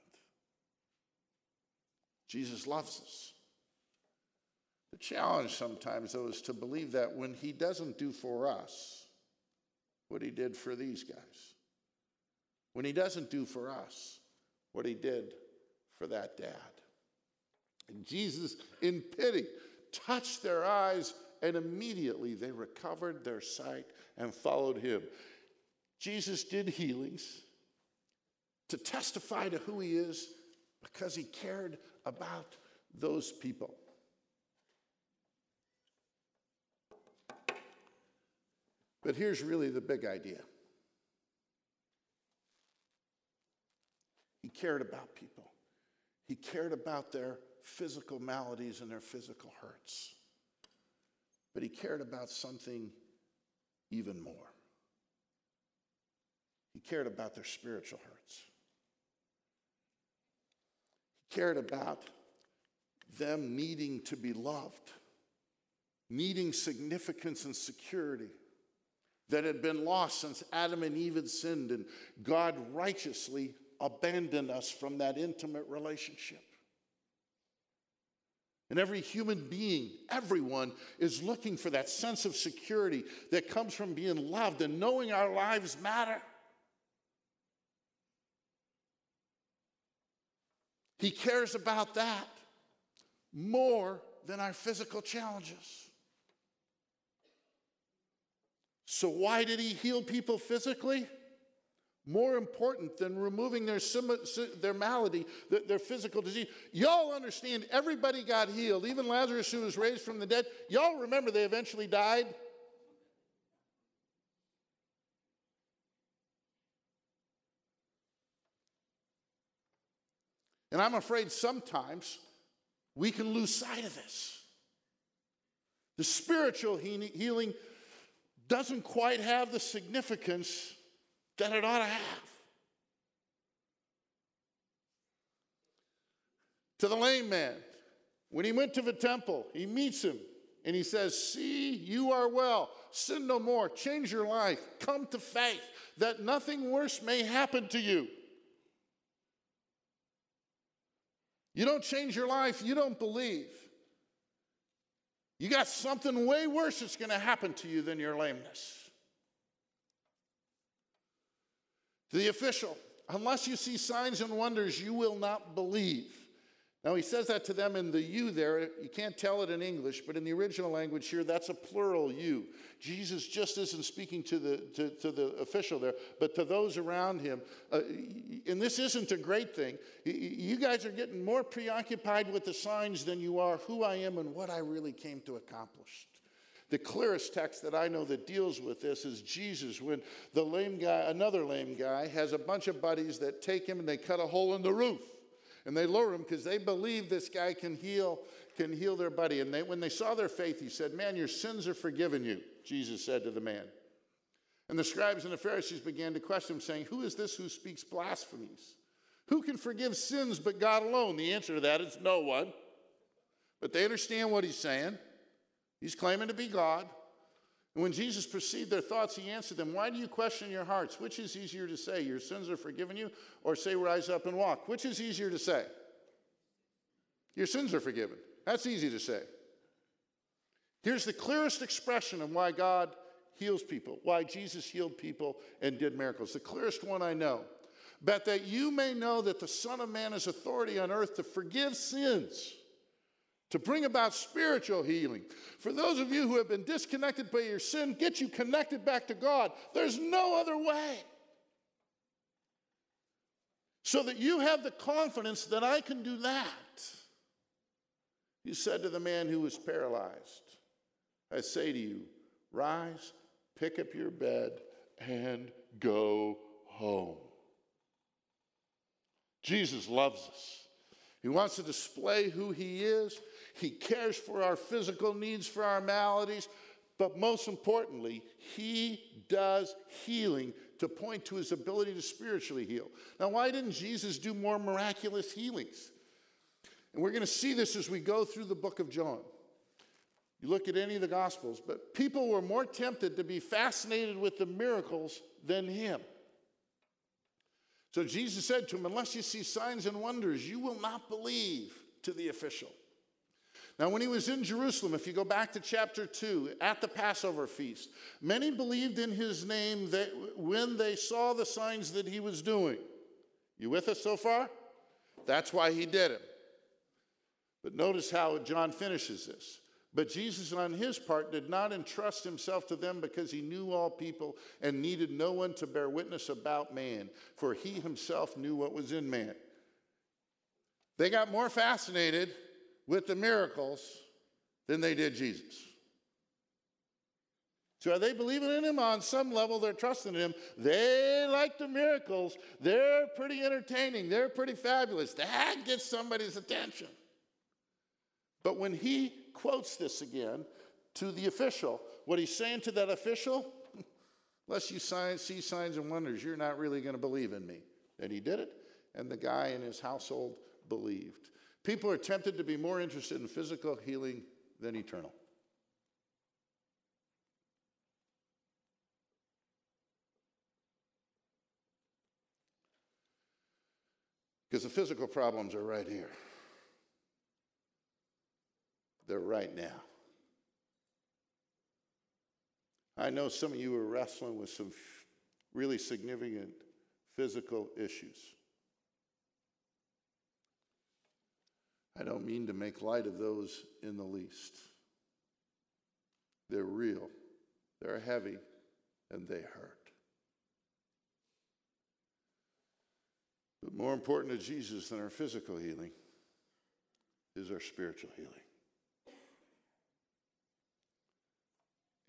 Jesus 2.31 2.65
loves 2.65 3.01
us. 3.03 3.33
The 4.93 4.97
challenge 4.97 5.53
sometimes, 5.53 6.13
though, 6.13 6.27
is 6.27 6.41
to 6.43 6.53
believe 6.53 6.93
that 6.93 7.13
when 7.13 7.33
he 7.33 7.51
doesn't 7.51 7.97
do 7.97 8.13
for 8.13 8.47
us 8.47 9.03
what 10.07 10.21
he 10.21 10.31
did 10.31 10.55
for 10.55 10.73
these 10.73 11.03
guys, 11.03 11.55
when 12.71 12.85
he 12.85 12.93
doesn't 12.93 13.29
do 13.29 13.45
for 13.45 13.69
us 13.69 14.19
what 14.71 14.85
he 14.85 14.93
did 14.93 15.33
for 15.97 16.07
that 16.07 16.37
dad. 16.37 16.55
And 17.89 18.05
Jesus, 18.05 18.55
in 18.81 19.01
pity, 19.01 19.47
touched 19.91 20.41
their 20.41 20.63
eyes, 20.63 21.13
and 21.41 21.57
immediately 21.57 22.33
they 22.33 22.51
recovered 22.51 23.25
their 23.25 23.41
sight 23.41 23.87
and 24.17 24.33
followed 24.33 24.77
him. 24.77 25.01
Jesus 25.99 26.45
did 26.45 26.69
healings 26.69 27.41
to 28.69 28.77
testify 28.77 29.49
to 29.49 29.57
who 29.57 29.81
he 29.81 29.97
is 29.97 30.27
because 30.81 31.13
he 31.13 31.23
cared 31.23 31.77
about 32.05 32.55
those 32.93 33.31
people. 33.31 33.75
But 39.03 39.15
here's 39.15 39.41
really 39.41 39.69
the 39.69 39.81
big 39.81 40.05
idea 40.05 40.39
He 44.41 44.49
cared 44.49 44.81
about 44.81 45.15
people, 45.15 45.51
He 46.27 46.35
cared 46.35 46.73
about 46.73 47.11
their 47.11 47.39
physical 47.63 48.19
maladies 48.19 48.81
and 48.81 48.91
their 48.91 48.99
physical 48.99 49.53
hurts. 49.61 50.15
But 51.53 51.63
He 51.63 51.69
cared 51.69 52.01
about 52.01 52.29
something 52.29 52.89
even 53.91 54.23
more. 54.23 54.53
He 56.73 56.79
cared 56.79 57.07
about 57.07 57.35
their 57.35 57.43
spiritual 57.43 57.99
hurts 58.05 58.50
cared 61.31 61.57
about 61.57 62.03
them 63.17 63.55
needing 63.55 64.01
to 64.03 64.15
be 64.15 64.33
loved, 64.33 64.91
needing 66.09 66.53
significance 66.53 67.45
and 67.45 67.55
security 67.55 68.29
that 69.29 69.43
had 69.43 69.61
been 69.61 69.85
lost 69.85 70.21
since 70.21 70.43
Adam 70.53 70.83
and 70.83 70.95
Eve 70.95 71.15
had 71.15 71.29
sinned, 71.29 71.71
and 71.71 71.85
God 72.21 72.55
righteously 72.73 73.55
abandoned 73.79 74.51
us 74.51 74.69
from 74.69 74.97
that 74.99 75.17
intimate 75.17 75.65
relationship. 75.67 76.43
And 78.69 78.79
every 78.79 79.01
human 79.01 79.49
being, 79.49 79.91
everyone, 80.09 80.71
is 80.97 81.21
looking 81.21 81.57
for 81.57 81.69
that 81.71 81.89
sense 81.89 82.23
of 82.23 82.37
security 82.37 83.03
that 83.31 83.49
comes 83.49 83.73
from 83.73 83.93
being 83.93 84.31
loved 84.31 84.61
and 84.61 84.79
knowing 84.79 85.11
our 85.11 85.29
lives 85.33 85.75
matter. 85.81 86.21
He 91.01 91.09
cares 91.09 91.55
about 91.55 91.95
that 91.95 92.27
more 93.33 94.01
than 94.27 94.39
our 94.39 94.53
physical 94.53 95.01
challenges. 95.01 95.89
So, 98.85 99.09
why 99.09 99.43
did 99.43 99.59
he 99.59 99.69
heal 99.69 100.03
people 100.03 100.37
physically? 100.37 101.07
More 102.05 102.37
important 102.37 102.97
than 102.97 103.17
removing 103.17 103.65
their, 103.65 103.79
their 104.61 104.75
malady, 104.75 105.25
their 105.67 105.79
physical 105.79 106.21
disease. 106.21 106.47
Y'all 106.71 107.13
understand 107.13 107.65
everybody 107.71 108.23
got 108.23 108.49
healed, 108.49 108.85
even 108.85 109.07
Lazarus, 109.07 109.51
who 109.51 109.61
was 109.61 109.77
raised 109.77 110.01
from 110.01 110.19
the 110.19 110.27
dead. 110.27 110.45
Y'all 110.69 110.97
remember 110.97 111.31
they 111.31 111.45
eventually 111.45 111.87
died? 111.87 112.27
And 120.71 120.81
I'm 120.81 120.93
afraid 120.93 121.31
sometimes 121.31 122.19
we 122.95 123.11
can 123.11 123.33
lose 123.33 123.53
sight 123.53 123.83
of 123.83 123.95
this. 123.95 124.41
The 125.97 126.03
spiritual 126.03 126.77
healing 126.77 127.53
doesn't 128.47 128.83
quite 128.83 129.19
have 129.19 129.51
the 129.51 129.59
significance 129.59 130.73
that 131.37 131.51
it 131.51 131.63
ought 131.63 131.79
to 131.79 131.85
have. 131.85 132.31
To 136.79 136.87
the 136.87 136.95
lame 136.95 137.29
man, 137.29 137.53
when 138.29 138.45
he 138.45 138.51
went 138.51 138.73
to 138.73 138.81
the 138.81 138.93
temple, 138.93 139.45
he 139.53 139.65
meets 139.65 140.03
him 140.03 140.17
and 140.65 140.75
he 140.75 140.83
says, 140.83 141.15
See, 141.15 141.75
you 141.75 142.11
are 142.11 142.27
well. 142.27 142.69
Sin 142.91 143.27
no 143.27 143.39
more. 143.39 143.69
Change 143.69 144.11
your 144.11 144.27
life. 144.27 144.59
Come 144.79 145.05
to 145.07 145.19
faith 145.19 145.61
that 145.97 146.21
nothing 146.21 146.71
worse 146.71 147.01
may 147.01 147.23
happen 147.23 147.67
to 147.69 147.79
you. 147.79 148.07
You 151.53 151.65
don't 151.65 151.83
change 151.83 152.15
your 152.15 152.27
life, 152.27 152.61
you 152.63 152.75
don't 152.75 152.97
believe. 152.97 153.47
You 155.37 155.49
got 155.49 155.67
something 155.67 156.27
way 156.27 156.47
worse 156.47 156.79
that's 156.79 156.95
going 156.95 157.09
to 157.09 157.17
happen 157.17 157.53
to 157.55 157.67
you 157.67 157.81
than 157.81 157.99
your 157.99 158.15
lameness. 158.15 158.89
To 162.11 162.17
the 162.17 162.27
official, 162.27 162.77
unless 163.09 163.47
you 163.47 163.55
see 163.55 163.77
signs 163.77 164.21
and 164.21 164.31
wonders, 164.31 164.79
you 164.79 164.93
will 164.93 165.15
not 165.15 165.55
believe. 165.55 166.13
Now, 166.83 166.95
he 166.95 167.03
says 167.03 167.27
that 167.27 167.45
to 167.45 167.53
them 167.53 167.75
in 167.75 167.91
the 167.91 168.01
you 168.01 168.31
there. 168.31 168.61
You 168.81 168.89
can't 168.91 169.15
tell 169.15 169.43
it 169.43 169.51
in 169.51 169.61
English, 169.61 170.01
but 170.01 170.17
in 170.17 170.23
the 170.23 170.33
original 170.33 170.71
language 170.71 171.07
here, 171.09 171.23
that's 171.23 171.49
a 171.49 171.53
plural 171.53 172.11
you. 172.11 172.45
Jesus 172.79 173.27
just 173.27 173.59
isn't 173.59 173.85
speaking 173.85 174.23
to 174.23 174.39
the, 174.39 174.57
to, 174.73 174.89
to 174.89 175.11
the 175.11 175.27
official 175.35 175.77
there, 175.77 175.93
but 176.19 176.33
to 176.33 176.43
those 176.43 176.77
around 176.77 177.21
him. 177.21 177.39
Uh, 177.71 177.81
and 178.47 178.59
this 178.59 178.79
isn't 178.79 179.11
a 179.11 179.17
great 179.17 179.55
thing. 179.55 179.77
You 180.05 180.57
guys 180.57 180.83
are 180.83 180.91
getting 180.91 181.23
more 181.23 181.43
preoccupied 181.43 182.33
with 182.33 182.45
the 182.45 182.53
signs 182.53 183.05
than 183.05 183.19
you 183.19 183.37
are 183.37 183.57
who 183.57 183.83
I 183.83 183.97
am 183.97 184.17
and 184.17 184.33
what 184.33 184.49
I 184.49 184.57
really 184.57 184.93
came 184.93 185.21
to 185.27 185.35
accomplish. 185.35 186.07
The 186.71 186.79
clearest 186.79 187.33
text 187.35 187.61
that 187.61 187.75
I 187.75 187.89
know 187.89 188.05
that 188.05 188.25
deals 188.25 188.59
with 188.59 188.81
this 188.81 189.05
is 189.05 189.21
Jesus 189.21 189.81
when 189.81 190.01
the 190.33 190.41
lame 190.41 190.79
guy, 190.79 191.01
another 191.09 191.43
lame 191.43 191.75
guy, 191.75 192.07
has 192.07 192.33
a 192.33 192.39
bunch 192.39 192.67
of 192.67 192.81
buddies 192.81 193.19
that 193.19 193.43
take 193.43 193.67
him 193.67 193.77
and 193.77 193.87
they 193.87 193.97
cut 193.97 194.19
a 194.19 194.25
hole 194.25 194.55
in 194.55 194.63
the 194.63 194.73
roof. 194.73 195.01
And 195.65 195.77
they 195.77 195.85
lower 195.85 196.13
him 196.13 196.21
because 196.21 196.43
they 196.43 196.57
believe 196.57 197.09
this 197.09 197.29
guy 197.29 197.53
can 197.53 197.75
heal, 197.75 198.19
can 198.57 198.75
heal 198.75 198.95
their 198.95 199.09
buddy. 199.09 199.41
And 199.41 199.53
they, 199.53 199.63
when 199.63 199.79
they 199.79 199.89
saw 199.89 200.15
their 200.15 200.29
faith, 200.29 200.59
he 200.59 200.69
said, 200.69 200.93
Man, 200.93 201.15
your 201.15 201.27
sins 201.27 201.67
are 201.67 201.73
forgiven 201.73 202.25
you, 202.25 202.41
Jesus 202.65 203.05
said 203.05 203.23
to 203.23 203.31
the 203.31 203.41
man. 203.41 203.63
And 204.69 204.79
the 204.79 204.83
scribes 204.83 205.25
and 205.25 205.33
the 205.33 205.37
Pharisees 205.37 205.81
began 205.81 206.13
to 206.13 206.19
question 206.19 206.55
him, 206.55 206.61
saying, 206.61 206.85
Who 206.85 207.01
is 207.01 207.15
this 207.15 207.35
who 207.35 207.49
speaks 207.49 207.83
blasphemies? 207.83 208.75
Who 209.27 209.43
can 209.43 209.57
forgive 209.57 209.95
sins 209.95 210.39
but 210.39 210.59
God 210.59 210.83
alone? 210.83 211.15
The 211.15 211.33
answer 211.33 211.55
to 211.55 211.61
that 211.61 211.81
is 211.81 211.97
no 212.01 212.21
one. 212.21 212.51
But 213.61 213.73
they 213.73 213.83
understand 213.83 214.31
what 214.31 214.43
he's 214.43 214.57
saying. 214.57 214.97
He's 215.79 215.95
claiming 215.95 216.27
to 216.27 216.33
be 216.33 216.47
God. 216.47 216.87
And 217.75 217.83
when 217.83 217.93
Jesus 217.93 218.25
perceived 218.25 218.69
their 218.69 218.81
thoughts, 218.81 219.15
he 219.15 219.29
answered 219.29 219.57
them, 219.57 219.73
Why 219.73 219.89
do 219.89 219.97
you 219.97 220.07
question 220.07 220.51
your 220.51 220.65
hearts? 220.65 220.99
Which 220.99 221.19
is 221.19 221.37
easier 221.37 221.67
to 221.67 221.77
say, 221.77 222.01
Your 222.01 222.19
sins 222.19 222.49
are 222.49 222.57
forgiven 222.57 222.97
you, 222.97 223.11
or 223.43 223.55
say, 223.55 223.75
Rise 223.75 224.09
up 224.09 224.25
and 224.25 224.35
walk? 224.35 224.67
Which 224.67 224.85
is 224.85 225.01
easier 225.01 225.29
to 225.29 225.39
say? 225.39 225.65
Your 227.35 227.47
sins 227.47 227.73
are 227.73 227.79
forgiven. 227.79 228.17
That's 228.45 228.65
easy 228.65 228.89
to 228.89 228.99
say. 228.99 229.21
Here's 230.83 231.05
the 231.05 231.13
clearest 231.13 231.61
expression 231.61 232.21
of 232.21 232.31
why 232.31 232.51
God 232.51 232.89
heals 233.35 233.63
people, 233.63 233.99
why 234.03 234.23
Jesus 234.23 234.65
healed 234.65 234.97
people 234.97 235.37
and 235.61 235.77
did 235.77 235.97
miracles. 235.97 236.33
The 236.33 236.39
clearest 236.39 236.83
one 236.83 237.01
I 237.01 237.13
know. 237.13 237.41
But 238.03 238.25
that 238.25 238.45
you 238.45 238.71
may 238.71 238.93
know 238.93 239.21
that 239.21 239.39
the 239.39 239.47
Son 239.47 239.79
of 239.79 239.89
Man 239.89 240.11
has 240.11 240.27
authority 240.27 240.79
on 240.79 240.91
earth 240.91 241.15
to 241.15 241.23
forgive 241.23 241.75
sins 241.75 242.55
to 243.51 243.59
bring 243.59 243.85
about 243.85 244.13
spiritual 244.13 244.81
healing. 244.81 245.21
For 245.59 245.71
those 245.71 245.99
of 245.99 246.11
you 246.11 246.27
who 246.27 246.37
have 246.37 246.49
been 246.49 246.63
disconnected 246.63 247.31
by 247.31 247.39
your 247.39 247.59
sin, 247.59 247.95
get 247.99 248.19
you 248.19 248.29
connected 248.29 248.83
back 248.83 249.07
to 249.07 249.13
God. 249.13 249.51
There's 249.73 249.99
no 249.99 250.39
other 250.39 250.57
way. 250.57 250.99
So 253.83 254.03
that 254.03 254.17
you 254.17 254.39
have 254.39 254.63
the 254.63 254.71
confidence 254.71 255.45
that 255.45 255.63
I 255.63 255.81
can 255.81 256.01
do 256.01 256.17
that. 256.17 256.47
He 258.43 258.53
said 258.53 258.83
to 258.83 258.89
the 258.89 258.99
man 258.99 259.27
who 259.27 259.41
was 259.41 259.57
paralyzed, 259.57 260.55
I 261.31 261.41
say 261.41 261.71
to 261.71 261.77
you, 261.77 262.01
rise, 262.51 263.13
pick 263.59 263.79
up 263.79 263.93
your 263.93 264.11
bed, 264.11 264.51
and 264.99 265.51
go 265.79 266.37
home. 266.65 267.17
Jesus 269.43 269.89
loves 269.89 270.27
us. 270.31 270.67
He 271.21 271.29
wants 271.29 271.55
to 271.57 271.63
display 271.63 272.29
who 272.29 272.51
he 272.51 272.83
is. 272.83 273.19
He 273.53 273.69
cares 273.69 274.15
for 274.15 274.41
our 274.43 274.55
physical 274.55 275.13
needs, 275.13 275.47
for 275.47 275.63
our 275.63 275.81
maladies, 275.81 276.47
but 276.97 277.17
most 277.17 277.47
importantly, 277.47 278.21
He 278.37 279.01
does 279.27 279.75
healing 280.05 280.53
to 280.79 280.87
point 280.87 281.25
to 281.25 281.35
His 281.35 281.51
ability 281.51 281.93
to 281.93 282.01
spiritually 282.01 282.65
heal. 282.65 282.89
Now, 283.19 283.29
why 283.29 283.51
didn't 283.51 283.71
Jesus 283.71 284.17
do 284.17 284.33
more 284.33 284.59
miraculous 284.59 285.31
healings? 285.31 285.91
And 286.93 287.01
we're 287.01 287.11
going 287.11 287.21
to 287.21 287.27
see 287.27 287.53
this 287.53 287.75
as 287.75 287.89
we 287.89 287.99
go 287.99 288.25
through 288.25 288.45
the 288.45 288.55
book 288.55 288.79
of 288.79 288.89
John. 288.89 289.19
You 290.41 290.49
look 290.49 290.67
at 290.67 290.75
any 290.75 290.95
of 290.95 291.01
the 291.01 291.07
Gospels, 291.07 291.61
but 291.65 291.93
people 291.93 292.29
were 292.29 292.41
more 292.41 292.65
tempted 292.65 293.15
to 293.15 293.23
be 293.23 293.39
fascinated 293.39 294.17
with 294.17 294.37
the 294.37 294.45
miracles 294.45 295.21
than 295.45 295.67
Him. 295.67 296.01
So 297.91 298.03
Jesus 298.05 298.45
said 298.45 298.67
to 298.69 298.77
him, 298.77 298.85
Unless 298.85 299.15
you 299.15 299.21
see 299.21 299.43
signs 299.43 299.85
and 299.85 299.99
wonders, 299.99 300.47
you 300.47 300.59
will 300.59 300.79
not 300.79 301.09
believe 301.09 301.73
to 302.03 302.13
the 302.13 302.29
official. 302.29 302.69
Now, 303.79 303.89
when 303.89 304.01
he 304.01 304.07
was 304.07 304.29
in 304.29 304.43
Jerusalem, 304.43 304.93
if 304.93 305.07
you 305.07 305.13
go 305.13 305.23
back 305.23 305.51
to 305.53 305.59
chapter 305.59 306.05
2, 306.05 306.55
at 306.61 306.81
the 306.81 306.87
Passover 306.87 307.47
feast, 307.47 307.89
many 308.21 308.51
believed 308.51 308.99
in 308.99 309.11
his 309.11 309.45
name 309.45 309.89
that 309.91 310.11
when 310.35 310.77
they 310.77 310.95
saw 310.95 311.33
the 311.33 311.45
signs 311.45 311.91
that 311.93 312.07
he 312.07 312.19
was 312.19 312.41
doing. 312.41 312.77
You 313.57 313.69
with 313.69 313.87
us 313.87 314.01
so 314.01 314.17
far? 314.17 314.49
That's 315.25 315.53
why 315.53 315.71
he 315.71 315.85
did 315.85 316.11
it. 316.11 316.21
But 317.63 317.75
notice 317.75 318.09
how 318.09 318.39
John 318.39 318.71
finishes 318.71 319.25
this. 319.25 319.59
But 319.93 320.09
Jesus, 320.09 320.53
on 320.53 320.73
his 320.73 320.97
part, 320.97 321.31
did 321.31 321.49
not 321.49 321.73
entrust 321.73 322.23
himself 322.23 322.65
to 322.67 322.75
them 322.75 323.01
because 323.01 323.29
he 323.29 323.41
knew 323.41 323.71
all 323.71 323.89
people 323.89 324.37
and 324.61 324.81
needed 324.81 325.11
no 325.11 325.33
one 325.33 325.53
to 325.55 325.67
bear 325.67 325.89
witness 325.89 326.29
about 326.29 326.73
man, 326.73 327.09
for 327.35 327.53
he 327.53 327.73
himself 327.73 328.37
knew 328.37 328.55
what 328.55 328.73
was 328.73 328.93
in 328.93 329.09
man. 329.09 329.35
They 330.97 331.09
got 331.09 331.31
more 331.31 331.49
fascinated 331.49 332.33
with 332.91 333.07
the 333.07 333.15
miracles 333.15 333.81
than 334.67 334.81
they 334.81 334.93
did 334.93 335.15
Jesus. 335.15 335.63
So 337.79 337.93
are 337.93 337.99
they 337.99 338.11
believing 338.11 338.51
in 338.51 338.65
him 338.65 338.79
on 338.79 339.01
some 339.01 339.31
level? 339.31 339.59
They're 339.59 339.71
trusting 339.71 340.13
in 340.13 340.19
him. 340.19 340.33
They 340.57 341.25
like 341.31 341.57
the 341.57 341.69
miracles. 341.69 342.35
They're 342.59 343.07
pretty 343.15 343.43
entertaining. 343.43 344.09
They're 344.09 344.27
pretty 344.27 344.55
fabulous. 344.55 345.13
That 345.13 345.55
gets 345.65 345.89
somebody's 345.89 346.35
attention. 346.35 346.89
But 348.43 348.59
when 348.59 348.73
he 348.73 349.13
quotes 349.33 349.77
this 349.77 350.01
again 350.01 350.43
to 350.95 351.13
the 351.13 351.27
official, 351.27 351.81
what 352.05 352.19
he's 352.19 352.35
saying 352.35 352.59
to 352.61 352.71
that 352.73 352.89
official, 352.89 353.53
unless 354.49 354.69
you 354.69 354.79
see 354.79 355.39
signs 355.39 355.77
and 355.77 355.89
wonders, 355.89 356.21
you're 356.21 356.35
not 356.35 356.57
really 356.57 356.81
going 356.81 356.95
to 356.95 357.01
believe 357.01 357.31
in 357.31 357.47
me. 357.47 357.59
And 358.01 358.11
he 358.11 358.19
did 358.19 358.41
it, 358.41 358.49
and 358.95 359.09
the 359.09 359.15
guy 359.15 359.53
in 359.55 359.61
his 359.61 359.79
household 359.79 360.35
believed. 360.67 361.29
People 361.63 361.91
are 361.91 361.97
tempted 361.97 362.37
to 362.37 362.43
be 362.43 362.57
more 362.57 362.81
interested 362.81 363.21
in 363.21 363.27
physical 363.27 363.77
healing 363.85 364.23
than 364.59 364.75
eternal. 364.75 365.13
Because 374.49 374.63
the 374.63 374.69
physical 374.69 375.07
problems 375.07 375.55
are 375.55 375.63
right 375.63 375.87
here. 375.87 376.09
They're 379.07 379.19
right 379.19 379.53
now. 379.55 379.81
I 382.97 383.09
know 383.09 383.29
some 383.29 383.53
of 383.53 383.59
you 383.59 383.75
are 383.75 383.85
wrestling 383.85 384.37
with 384.37 384.49
some 384.49 384.71
really 385.53 385.77
significant 385.77 386.49
physical 387.15 387.69
issues. 387.77 388.17
I 391.99 392.03
don't 392.03 392.25
mean 392.25 392.47
to 392.47 392.53
make 392.53 392.81
light 392.81 393.05
of 393.05 393.17
those 393.17 393.65
in 393.83 393.97
the 393.97 394.03
least. 394.03 394.57
They're 396.49 396.63
real, 396.63 397.09
they're 397.81 397.99
heavy, 397.99 398.37
and 399.11 399.27
they 399.27 399.41
hurt. 399.41 399.77
But 403.63 403.73
more 403.73 403.93
important 403.93 404.37
to 404.39 404.45
Jesus 404.45 404.89
than 404.89 404.99
our 404.99 405.09
physical 405.09 405.57
healing 405.57 405.91
is 407.35 407.51
our 407.51 407.59
spiritual 407.59 408.09
healing. 408.15 408.31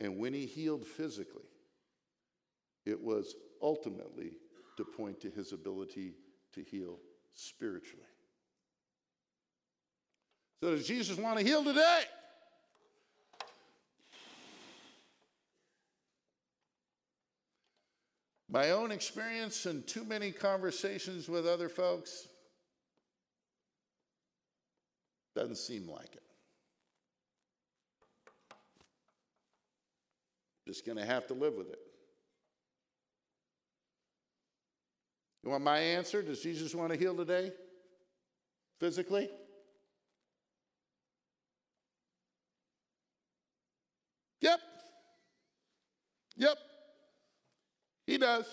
And 0.01 0.19
when 0.19 0.33
he 0.33 0.47
healed 0.47 0.85
physically, 0.85 1.45
it 2.85 3.01
was 3.01 3.37
ultimately 3.61 4.33
to 4.77 4.85
point 4.85 5.21
to 5.21 5.31
his 5.31 5.53
ability 5.53 6.15
to 6.55 6.63
heal 6.63 6.99
spiritually. 7.35 8.03
So, 10.63 10.71
does 10.71 10.87
Jesus 10.87 11.19
want 11.19 11.41
to 11.41 11.45
heal 11.45 11.65
today? 11.65 12.03
My 18.49 18.71
own 18.71 18.93
experience 18.93 19.67
and 19.67 19.85
too 19.85 20.05
many 20.05 20.31
conversations 20.31 21.29
with 21.29 21.49
other 21.49 21.69
folks 21.69 22.29
doesn't 25.35 25.57
seem 25.57 25.89
like 25.89 26.15
it. 26.15 26.23
Just 30.69 30.87
going 30.87 30.99
to 30.99 31.05
have 31.05 31.27
to 31.27 31.35
live 31.35 31.55
with 31.55 31.71
it. 31.71 31.81
You 35.43 35.51
want 35.51 35.65
my 35.65 35.81
answer? 35.81 36.23
Does 36.23 36.41
Jesus 36.41 36.73
want 36.73 36.93
to 36.93 36.97
heal 36.97 37.17
today? 37.17 37.51
Physically? 38.79 39.29
Yep. 44.43 44.61
Yep. 46.37 46.59
He 48.07 48.19
does. 48.19 48.45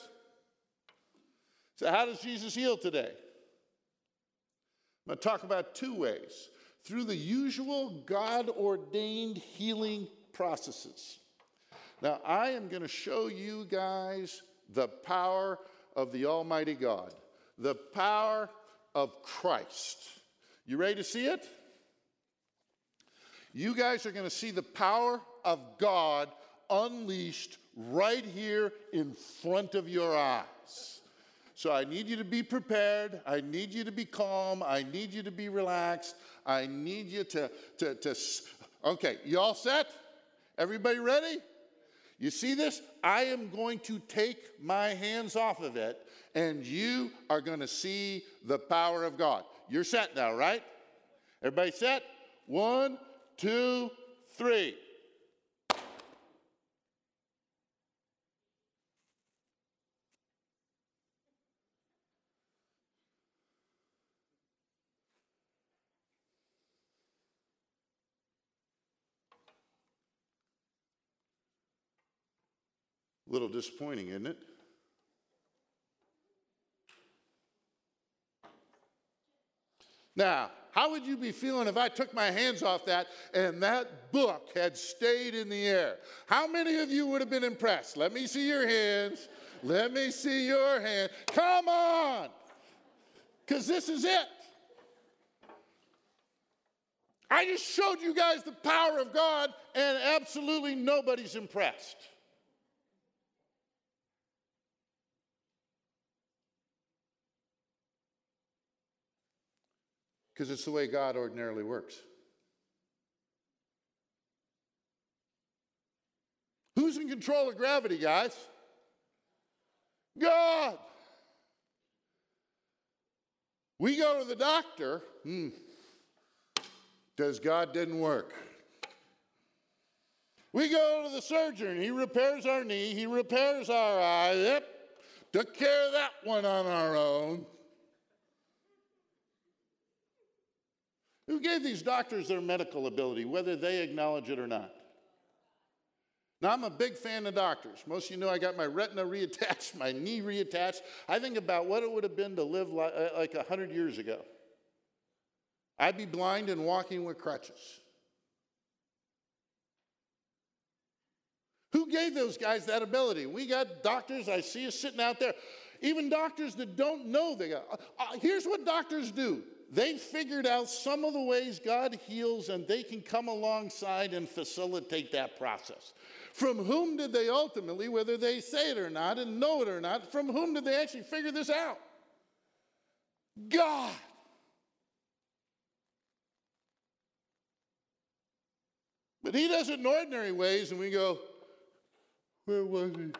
So, 1.75 1.89
how 1.89 2.05
does 2.05 2.21
Jesus 2.21 2.53
heal 2.53 2.77
today? 2.77 3.09
I'm 3.09 5.15
going 5.15 5.17
to 5.17 5.23
talk 5.23 5.43
about 5.43 5.75
two 5.75 5.95
ways 5.95 6.49
through 6.85 7.05
the 7.05 7.15
usual 7.15 8.03
God 8.05 8.49
ordained 8.49 9.37
healing 9.37 10.07
processes. 10.33 11.19
Now, 12.01 12.19
I 12.25 12.51
am 12.51 12.69
going 12.69 12.83
to 12.83 12.87
show 12.87 13.27
you 13.27 13.65
guys 13.69 14.41
the 14.73 14.87
power 14.87 15.57
of 15.95 16.11
the 16.11 16.25
Almighty 16.25 16.75
God, 16.75 17.13
the 17.57 17.75
power 17.75 18.49
of 18.93 19.23
Christ. 19.23 19.97
You 20.65 20.77
ready 20.77 20.95
to 20.95 21.03
see 21.03 21.25
it? 21.25 21.45
You 23.53 23.75
guys 23.75 24.05
are 24.05 24.11
going 24.11 24.25
to 24.25 24.29
see 24.29 24.51
the 24.51 24.61
power 24.61 25.21
of 25.43 25.59
God 25.77 26.29
unleashed 26.69 27.57
right 27.75 28.25
here 28.25 28.73
in 28.93 29.13
front 29.13 29.75
of 29.75 29.87
your 29.87 30.17
eyes. 30.17 31.01
So 31.55 31.73
I 31.73 31.83
need 31.83 32.07
you 32.07 32.15
to 32.15 32.23
be 32.23 32.41
prepared. 32.41 33.19
I 33.25 33.41
need 33.41 33.73
you 33.73 33.83
to 33.83 33.91
be 33.91 34.05
calm. 34.05 34.63
I 34.63 34.83
need 34.93 35.11
you 35.11 35.23
to 35.23 35.31
be 35.31 35.49
relaxed. 35.49 36.15
I 36.45 36.67
need 36.67 37.07
you 37.07 37.25
to, 37.25 37.51
to, 37.79 37.95
to 37.95 38.15
okay, 38.85 39.17
you 39.25 39.39
all 39.39 39.53
set? 39.53 39.87
Everybody 40.57 40.99
ready? 40.99 41.39
You 42.17 42.31
see 42.31 42.53
this? 42.53 42.81
I 43.03 43.23
am 43.23 43.49
going 43.49 43.79
to 43.79 43.99
take 44.07 44.61
my 44.61 44.89
hands 44.89 45.35
off 45.35 45.61
of 45.61 45.77
it, 45.77 45.97
and 46.35 46.65
you 46.65 47.11
are 47.29 47.41
going 47.41 47.61
to 47.61 47.67
see 47.67 48.23
the 48.45 48.59
power 48.59 49.03
of 49.03 49.17
God. 49.17 49.43
You're 49.69 49.83
set 49.83 50.15
now, 50.15 50.33
right? 50.33 50.63
Everybody 51.41 51.71
set? 51.71 52.03
One, 52.45 52.97
two, 53.37 53.89
three. 54.37 54.75
A 73.28 73.28
little 73.39 73.53
disappointing, 73.53 74.09
isn't 74.09 74.27
it? 74.27 74.37
Now, 80.17 80.51
how 80.71 80.91
would 80.91 81.05
you 81.05 81.15
be 81.15 81.31
feeling 81.31 81.69
if 81.69 81.77
I 81.77 81.87
took 81.87 82.13
my 82.13 82.29
hands 82.29 82.61
off 82.61 82.85
that 82.85 83.07
and 83.33 83.63
that 83.63 84.11
book 84.11 84.49
had 84.53 84.75
stayed 84.75 85.33
in 85.33 85.47
the 85.47 85.67
air? 85.67 85.95
How 86.27 86.47
many 86.47 86.79
of 86.79 86.91
you 86.91 87.07
would 87.07 87.21
have 87.21 87.29
been 87.29 87.45
impressed? 87.45 87.95
Let 87.95 88.11
me 88.11 88.27
see 88.27 88.45
your 88.45 88.67
hands. 88.67 89.29
Let 89.63 89.93
me 89.93 90.11
see 90.11 90.47
your 90.47 90.81
hand. 90.81 91.09
Come 91.27 91.69
on! 91.69 92.27
Because 93.45 93.65
this 93.65 93.87
is 93.87 94.03
it. 94.03 94.27
I 97.31 97.45
just 97.45 97.65
showed 97.65 98.01
you 98.01 98.13
guys 98.13 98.43
the 98.43 98.51
power 98.51 98.99
of 98.99 99.13
God, 99.13 99.53
and 99.75 99.97
absolutely 100.15 100.75
nobody's 100.75 101.35
impressed. 101.35 101.95
Because 110.39 110.49
it's 110.51 110.63
the 110.63 110.71
way 110.71 110.87
God 110.87 111.17
ordinarily 111.17 111.63
works. 111.63 111.97
Who's 116.77 116.95
in 116.95 117.09
control 117.09 117.49
of 117.49 117.57
gravity, 117.57 117.97
guys? 117.97 118.33
God. 120.17 120.77
We 123.79 123.97
go 123.97 124.21
to 124.21 124.25
the 124.25 124.37
doctor. 124.37 125.01
Hmm. 125.25 125.49
Does 127.17 127.41
God 127.41 127.73
didn't 127.73 127.99
work? 127.99 128.33
We 130.53 130.69
go 130.69 131.03
to 131.05 131.13
the 131.13 131.21
surgeon. 131.21 131.81
He 131.81 131.91
repairs 131.91 132.45
our 132.45 132.63
knee. 132.63 132.93
He 132.93 133.07
repairs 133.07 133.69
our 133.69 133.99
eye. 133.99 134.35
Yep. 134.35 134.67
Took 135.33 135.57
care 135.57 135.87
of 135.87 135.91
that 135.91 136.11
one 136.23 136.45
on 136.45 136.65
our 136.65 136.95
own. 136.95 137.45
Who 141.29 141.39
gave 141.39 141.63
these 141.63 141.83
doctors 141.83 142.27
their 142.27 142.41
medical 142.41 142.87
ability, 142.87 143.25
whether 143.25 143.55
they 143.55 143.83
acknowledge 143.83 144.31
it 144.31 144.39
or 144.39 144.47
not? 144.47 144.71
Now, 146.41 146.49
I'm 146.49 146.63
a 146.63 146.71
big 146.71 146.95
fan 146.95 147.27
of 147.27 147.35
doctors. 147.35 147.83
Most 147.85 148.05
of 148.05 148.11
you 148.11 148.17
know 148.17 148.29
I 148.29 148.39
got 148.39 148.57
my 148.57 148.65
retina 148.65 149.03
reattached, 149.05 149.77
my 149.77 149.91
knee 149.91 150.21
reattached. 150.21 150.79
I 151.07 151.19
think 151.19 151.37
about 151.37 151.67
what 151.67 151.83
it 151.83 151.91
would 151.91 152.03
have 152.03 152.15
been 152.15 152.35
to 152.35 152.43
live 152.43 152.71
like, 152.71 152.93
uh, 152.95 153.09
like 153.15 153.35
100 153.35 153.71
years 153.71 153.99
ago. 153.99 154.25
I'd 155.77 155.97
be 155.97 156.07
blind 156.07 156.49
and 156.49 156.65
walking 156.65 157.05
with 157.05 157.19
crutches. 157.19 157.79
Who 161.73 161.91
gave 161.91 162.15
those 162.15 162.39
guys 162.39 162.65
that 162.65 162.81
ability? 162.81 163.27
We 163.27 163.45
got 163.45 163.83
doctors, 163.83 164.27
I 164.27 164.41
see 164.41 164.63
you 164.63 164.71
sitting 164.71 164.99
out 164.99 165.19
there. 165.19 165.33
Even 165.81 166.09
doctors 166.09 166.55
that 166.55 166.75
don't 166.75 167.05
know 167.09 167.35
they 167.35 167.49
got. 167.49 167.65
Uh, 167.71 167.75
uh 167.99 168.19
here's 168.19 168.45
what 168.45 168.65
doctors 168.65 169.11
do 169.11 169.43
they 169.71 169.97
figured 169.97 170.47
out 170.47 170.67
some 170.67 171.05
of 171.05 171.13
the 171.13 171.21
ways 171.21 171.59
God 171.63 171.93
heals, 172.07 172.49
and 172.49 172.67
they 172.67 172.81
can 172.81 173.01
come 173.01 173.27
alongside 173.27 174.13
and 174.13 174.27
facilitate 174.27 175.11
that 175.11 175.37
process. 175.37 175.93
From 176.33 176.57
whom 176.57 176.97
did 176.97 177.13
they 177.13 177.29
ultimately, 177.29 177.87
whether 177.87 178.17
they 178.17 178.39
say 178.39 178.71
it 178.71 178.77
or 178.77 178.89
not 178.89 179.19
and 179.19 179.39
know 179.39 179.61
it 179.61 179.67
or 179.67 179.79
not, 179.79 180.11
from 180.11 180.27
whom 180.27 180.53
did 180.53 180.65
they 180.65 180.75
actually 180.75 181.03
figure 181.03 181.31
this 181.31 181.49
out? 181.49 181.77
God. 183.47 183.93
But 189.21 189.35
he 189.35 189.47
does 189.47 189.69
it 189.69 189.79
in 189.79 189.85
ordinary 189.85 190.31
ways, 190.31 190.71
and 190.71 190.79
we 190.79 190.89
go, 190.89 191.19
Where 192.45 192.65
was 192.65 192.91
he? 192.95 193.11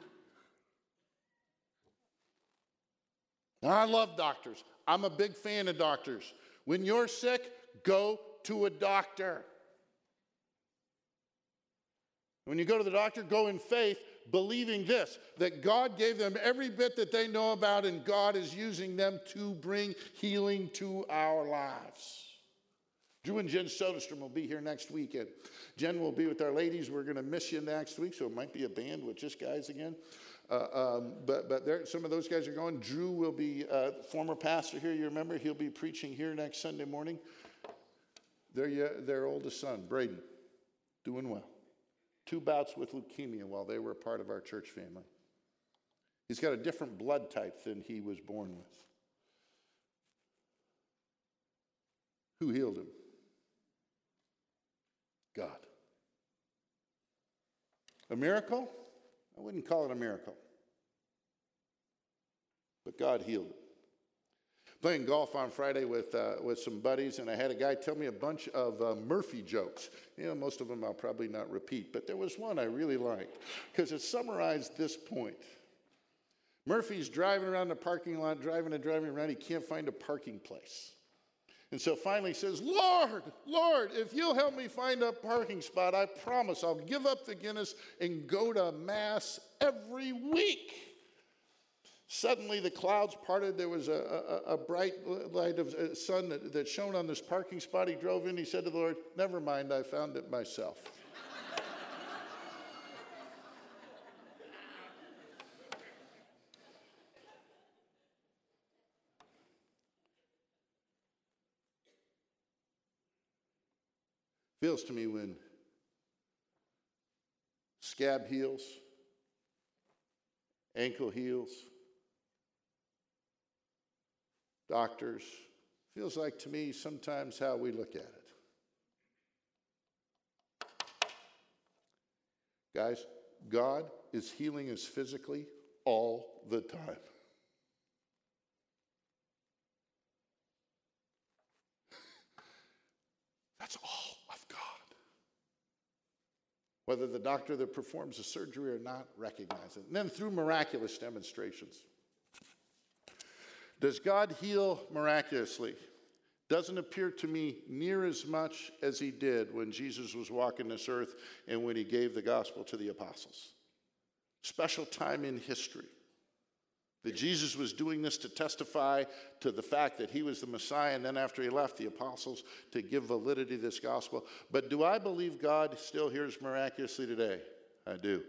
I 3.63 3.85
love 3.85 4.15
doctors. 4.15 4.63
I'm 4.87 5.03
a 5.03 5.09
big 5.09 5.35
fan 5.35 5.67
of 5.67 5.77
doctors. 5.77 6.33
When 6.65 6.85
you're 6.85 7.07
sick, 7.07 7.51
go 7.83 8.19
to 8.43 8.65
a 8.65 8.69
doctor. 8.69 9.43
When 12.45 12.57
you 12.57 12.65
go 12.65 12.77
to 12.77 12.83
the 12.83 12.91
doctor, 12.91 13.21
go 13.21 13.47
in 13.47 13.59
faith, 13.59 13.99
believing 14.31 14.85
this 14.85 15.19
that 15.37 15.61
God 15.61 15.97
gave 15.97 16.17
them 16.17 16.35
every 16.41 16.69
bit 16.69 16.95
that 16.95 17.11
they 17.11 17.27
know 17.27 17.51
about, 17.51 17.85
and 17.85 18.03
God 18.05 18.35
is 18.35 18.55
using 18.55 18.95
them 18.95 19.19
to 19.33 19.53
bring 19.55 19.93
healing 20.13 20.69
to 20.73 21.05
our 21.09 21.47
lives. 21.47 22.25
Drew 23.23 23.37
and 23.37 23.49
Jen 23.49 23.65
Soderstrom 23.65 24.19
will 24.19 24.29
be 24.29 24.47
here 24.47 24.61
next 24.61 24.91
weekend. 24.91 25.27
Jen 25.77 25.99
will 25.99 26.11
be 26.11 26.25
with 26.25 26.41
our 26.41 26.51
ladies. 26.51 26.89
We're 26.89 27.03
going 27.03 27.17
to 27.17 27.21
miss 27.21 27.51
you 27.51 27.61
next 27.61 27.99
week, 27.99 28.13
so 28.13 28.25
it 28.25 28.33
might 28.33 28.53
be 28.53 28.63
a 28.63 28.69
band 28.69 29.03
with 29.03 29.17
just 29.17 29.39
guys 29.39 29.69
again. 29.69 29.95
Uh, 30.49 30.97
um, 30.97 31.13
but 31.25 31.47
but 31.47 31.65
there, 31.65 31.85
some 31.85 32.03
of 32.05 32.11
those 32.11 32.27
guys 32.27 32.47
are 32.47 32.53
going. 32.53 32.79
Drew 32.79 33.11
will 33.11 33.31
be 33.31 33.65
uh, 33.71 33.91
former 34.11 34.35
pastor 34.35 34.79
here. 34.79 34.93
You 34.93 35.05
remember 35.05 35.37
he'll 35.37 35.53
be 35.53 35.69
preaching 35.69 36.11
here 36.11 36.33
next 36.33 36.61
Sunday 36.61 36.85
morning. 36.85 37.19
Their 38.55 38.99
their 39.01 39.25
oldest 39.25 39.61
son, 39.61 39.83
Braden, 39.87 40.17
doing 41.05 41.29
well. 41.29 41.47
Two 42.25 42.39
bouts 42.39 42.75
with 42.75 42.93
leukemia 42.93 43.43
while 43.43 43.65
they 43.65 43.79
were 43.79 43.93
part 43.93 44.21
of 44.21 44.29
our 44.29 44.41
church 44.41 44.69
family. 44.69 45.03
He's 46.27 46.39
got 46.39 46.53
a 46.53 46.57
different 46.57 46.97
blood 46.97 47.31
type 47.31 47.63
than 47.63 47.81
he 47.81 48.01
was 48.01 48.19
born 48.19 48.55
with. 48.55 48.67
Who 52.39 52.51
healed 52.51 52.77
him? 52.77 52.87
God. 55.35 55.57
A 58.11 58.15
miracle? 58.15 58.69
I 59.39 59.41
wouldn't 59.41 59.67
call 59.67 59.85
it 59.85 59.91
a 59.91 59.95
miracle. 59.95 60.35
But 62.83 62.97
God 62.97 63.21
healed 63.21 63.47
it. 63.49 63.55
Playing 64.81 65.05
golf 65.05 65.35
on 65.35 65.49
Friday 65.49 65.83
with, 65.83 66.15
uh, 66.15 66.35
with 66.41 66.59
some 66.59 66.79
buddies, 66.79 67.19
and 67.19 67.29
I 67.29 67.35
had 67.35 67.51
a 67.51 67.55
guy 67.55 67.75
tell 67.75 67.95
me 67.95 68.05
a 68.05 68.11
bunch 68.11 68.47
of 68.49 68.81
uh, 68.81 68.95
Murphy 68.95 69.41
jokes. 69.41 69.89
You 70.17 70.27
know, 70.27 70.35
most 70.35 70.61
of 70.61 70.69
them 70.69 70.83
I'll 70.85 70.93
probably 70.93 71.27
not 71.27 71.49
repeat, 71.51 71.91
but 71.91 72.07
there 72.07 72.15
was 72.15 72.39
one 72.39 72.57
I 72.57 72.63
really 72.63 72.95
liked 72.95 73.39
because 73.71 73.91
it 73.91 74.01
summarized 74.01 74.77
this 74.77 74.95
point. 74.95 75.35
Murphy's 76.65 77.09
driving 77.09 77.49
around 77.49 77.67
the 77.67 77.75
parking 77.75 78.19
lot, 78.19 78.41
driving 78.41 78.73
and 78.73 78.81
driving 78.81 79.09
around. 79.09 79.29
He 79.29 79.35
can't 79.35 79.63
find 79.63 79.87
a 79.89 79.91
parking 79.91 80.39
place. 80.39 80.91
And 81.71 81.79
so 81.79 81.95
finally 81.95 82.33
says, 82.33 82.61
Lord, 82.61 83.23
Lord, 83.45 83.91
if 83.93 84.13
you'll 84.13 84.33
help 84.33 84.55
me 84.55 84.67
find 84.67 85.03
a 85.03 85.11
parking 85.11 85.61
spot, 85.61 85.93
I 85.93 86.07
promise 86.07 86.63
I'll 86.63 86.73
give 86.73 87.05
up 87.05 87.25
the 87.25 87.35
Guinness 87.35 87.75
and 88.01 88.25
go 88.27 88.51
to 88.53 88.71
Mass 88.71 89.39
every 89.61 90.11
week. 90.13 90.73
Suddenly 92.07 92.59
the 92.59 92.71
clouds 92.71 93.15
parted. 93.27 93.55
There 93.55 93.69
was 93.69 93.87
a, 93.87 94.41
a, 94.47 94.53
a 94.53 94.57
bright 94.57 94.93
light 95.31 95.59
of 95.59 95.75
uh, 95.75 95.93
sun 95.93 96.27
that, 96.29 96.51
that 96.53 96.67
shone 96.67 96.95
on 96.95 97.05
this 97.05 97.21
parking 97.21 97.59
spot. 97.59 97.87
He 97.87 97.93
drove 97.93 98.25
in. 98.25 98.35
He 98.35 98.45
said 98.45 98.63
to 98.63 98.71
the 98.71 98.77
Lord, 98.77 98.95
Never 99.15 99.39
mind, 99.39 99.71
I 99.71 99.83
found 99.83 100.15
it 100.17 100.31
myself. 100.31 100.81
Feels 114.59 114.83
to 114.85 114.93
me 114.93 115.07
when 115.07 115.35
scab 117.79 118.27
heals, 118.27 118.61
ankle 120.75 121.09
heals, 121.09 121.49
doctors, 124.69 125.23
feels 125.95 126.17
like 126.17 126.37
to 126.39 126.49
me 126.49 126.71
sometimes 126.71 127.39
how 127.39 127.55
we 127.55 127.71
look 127.71 127.95
at 127.95 128.01
it. 128.01 128.19
Guys, 132.75 133.05
God 133.49 133.85
is 134.13 134.31
healing 134.31 134.69
us 134.69 134.83
physically 134.85 135.45
all 135.85 136.43
the 136.49 136.61
time. 136.61 136.97
That's 143.59 143.77
all 143.83 144.17
of 144.29 144.45
God. 144.47 144.57
Whether 146.89 147.05
the 147.05 147.19
doctor 147.19 147.55
that 147.55 147.71
performs 147.71 148.17
the 148.17 148.23
surgery 148.23 148.73
or 148.73 148.79
not 148.79 149.05
recognize 149.15 149.77
it. 149.77 149.83
And 149.85 149.95
then 149.95 150.09
through 150.09 150.31
miraculous 150.31 150.97
demonstrations. 150.97 151.83
Does 153.79 153.99
God 153.99 154.35
heal 154.41 154.81
miraculously? 154.91 155.75
Doesn't 156.49 156.79
appear 156.79 157.11
to 157.11 157.27
me 157.27 157.57
near 157.69 158.05
as 158.05 158.25
much 158.25 158.71
as 158.81 158.97
he 158.97 159.11
did 159.11 159.53
when 159.53 159.71
Jesus 159.71 160.15
was 160.15 160.31
walking 160.31 160.67
this 160.67 160.89
earth 160.89 161.13
and 161.47 161.63
when 161.63 161.75
he 161.75 161.83
gave 161.83 162.15
the 162.15 162.23
gospel 162.23 162.63
to 162.63 162.75
the 162.75 162.89
apostles. 162.89 163.49
Special 164.41 164.85
time 164.85 165.25
in 165.25 165.37
history. 165.37 165.85
That 167.03 167.15
Jesus 167.15 167.55
was 167.55 167.71
doing 167.71 168.01
this 168.01 168.17
to 168.17 168.29
testify 168.29 169.05
to 169.39 169.51
the 169.51 169.61
fact 169.61 169.97
that 169.99 170.09
he 170.09 170.21
was 170.21 170.41
the 170.41 170.47
Messiah, 170.47 170.95
and 170.95 171.03
then 171.03 171.15
after 171.15 171.41
he 171.41 171.49
left, 171.49 171.77
the 171.77 171.85
apostles 171.85 172.43
to 172.71 172.81
give 172.81 173.03
validity 173.03 173.55
to 173.55 173.61
this 173.61 173.79
gospel. 173.79 174.25
But 174.51 174.69
do 174.69 174.83
I 174.83 174.99
believe 174.99 175.41
God 175.41 175.79
still 175.79 176.09
hears 176.09 176.41
miraculously 176.41 177.07
today? 177.07 177.39
I 177.87 177.95
do. 177.95 178.21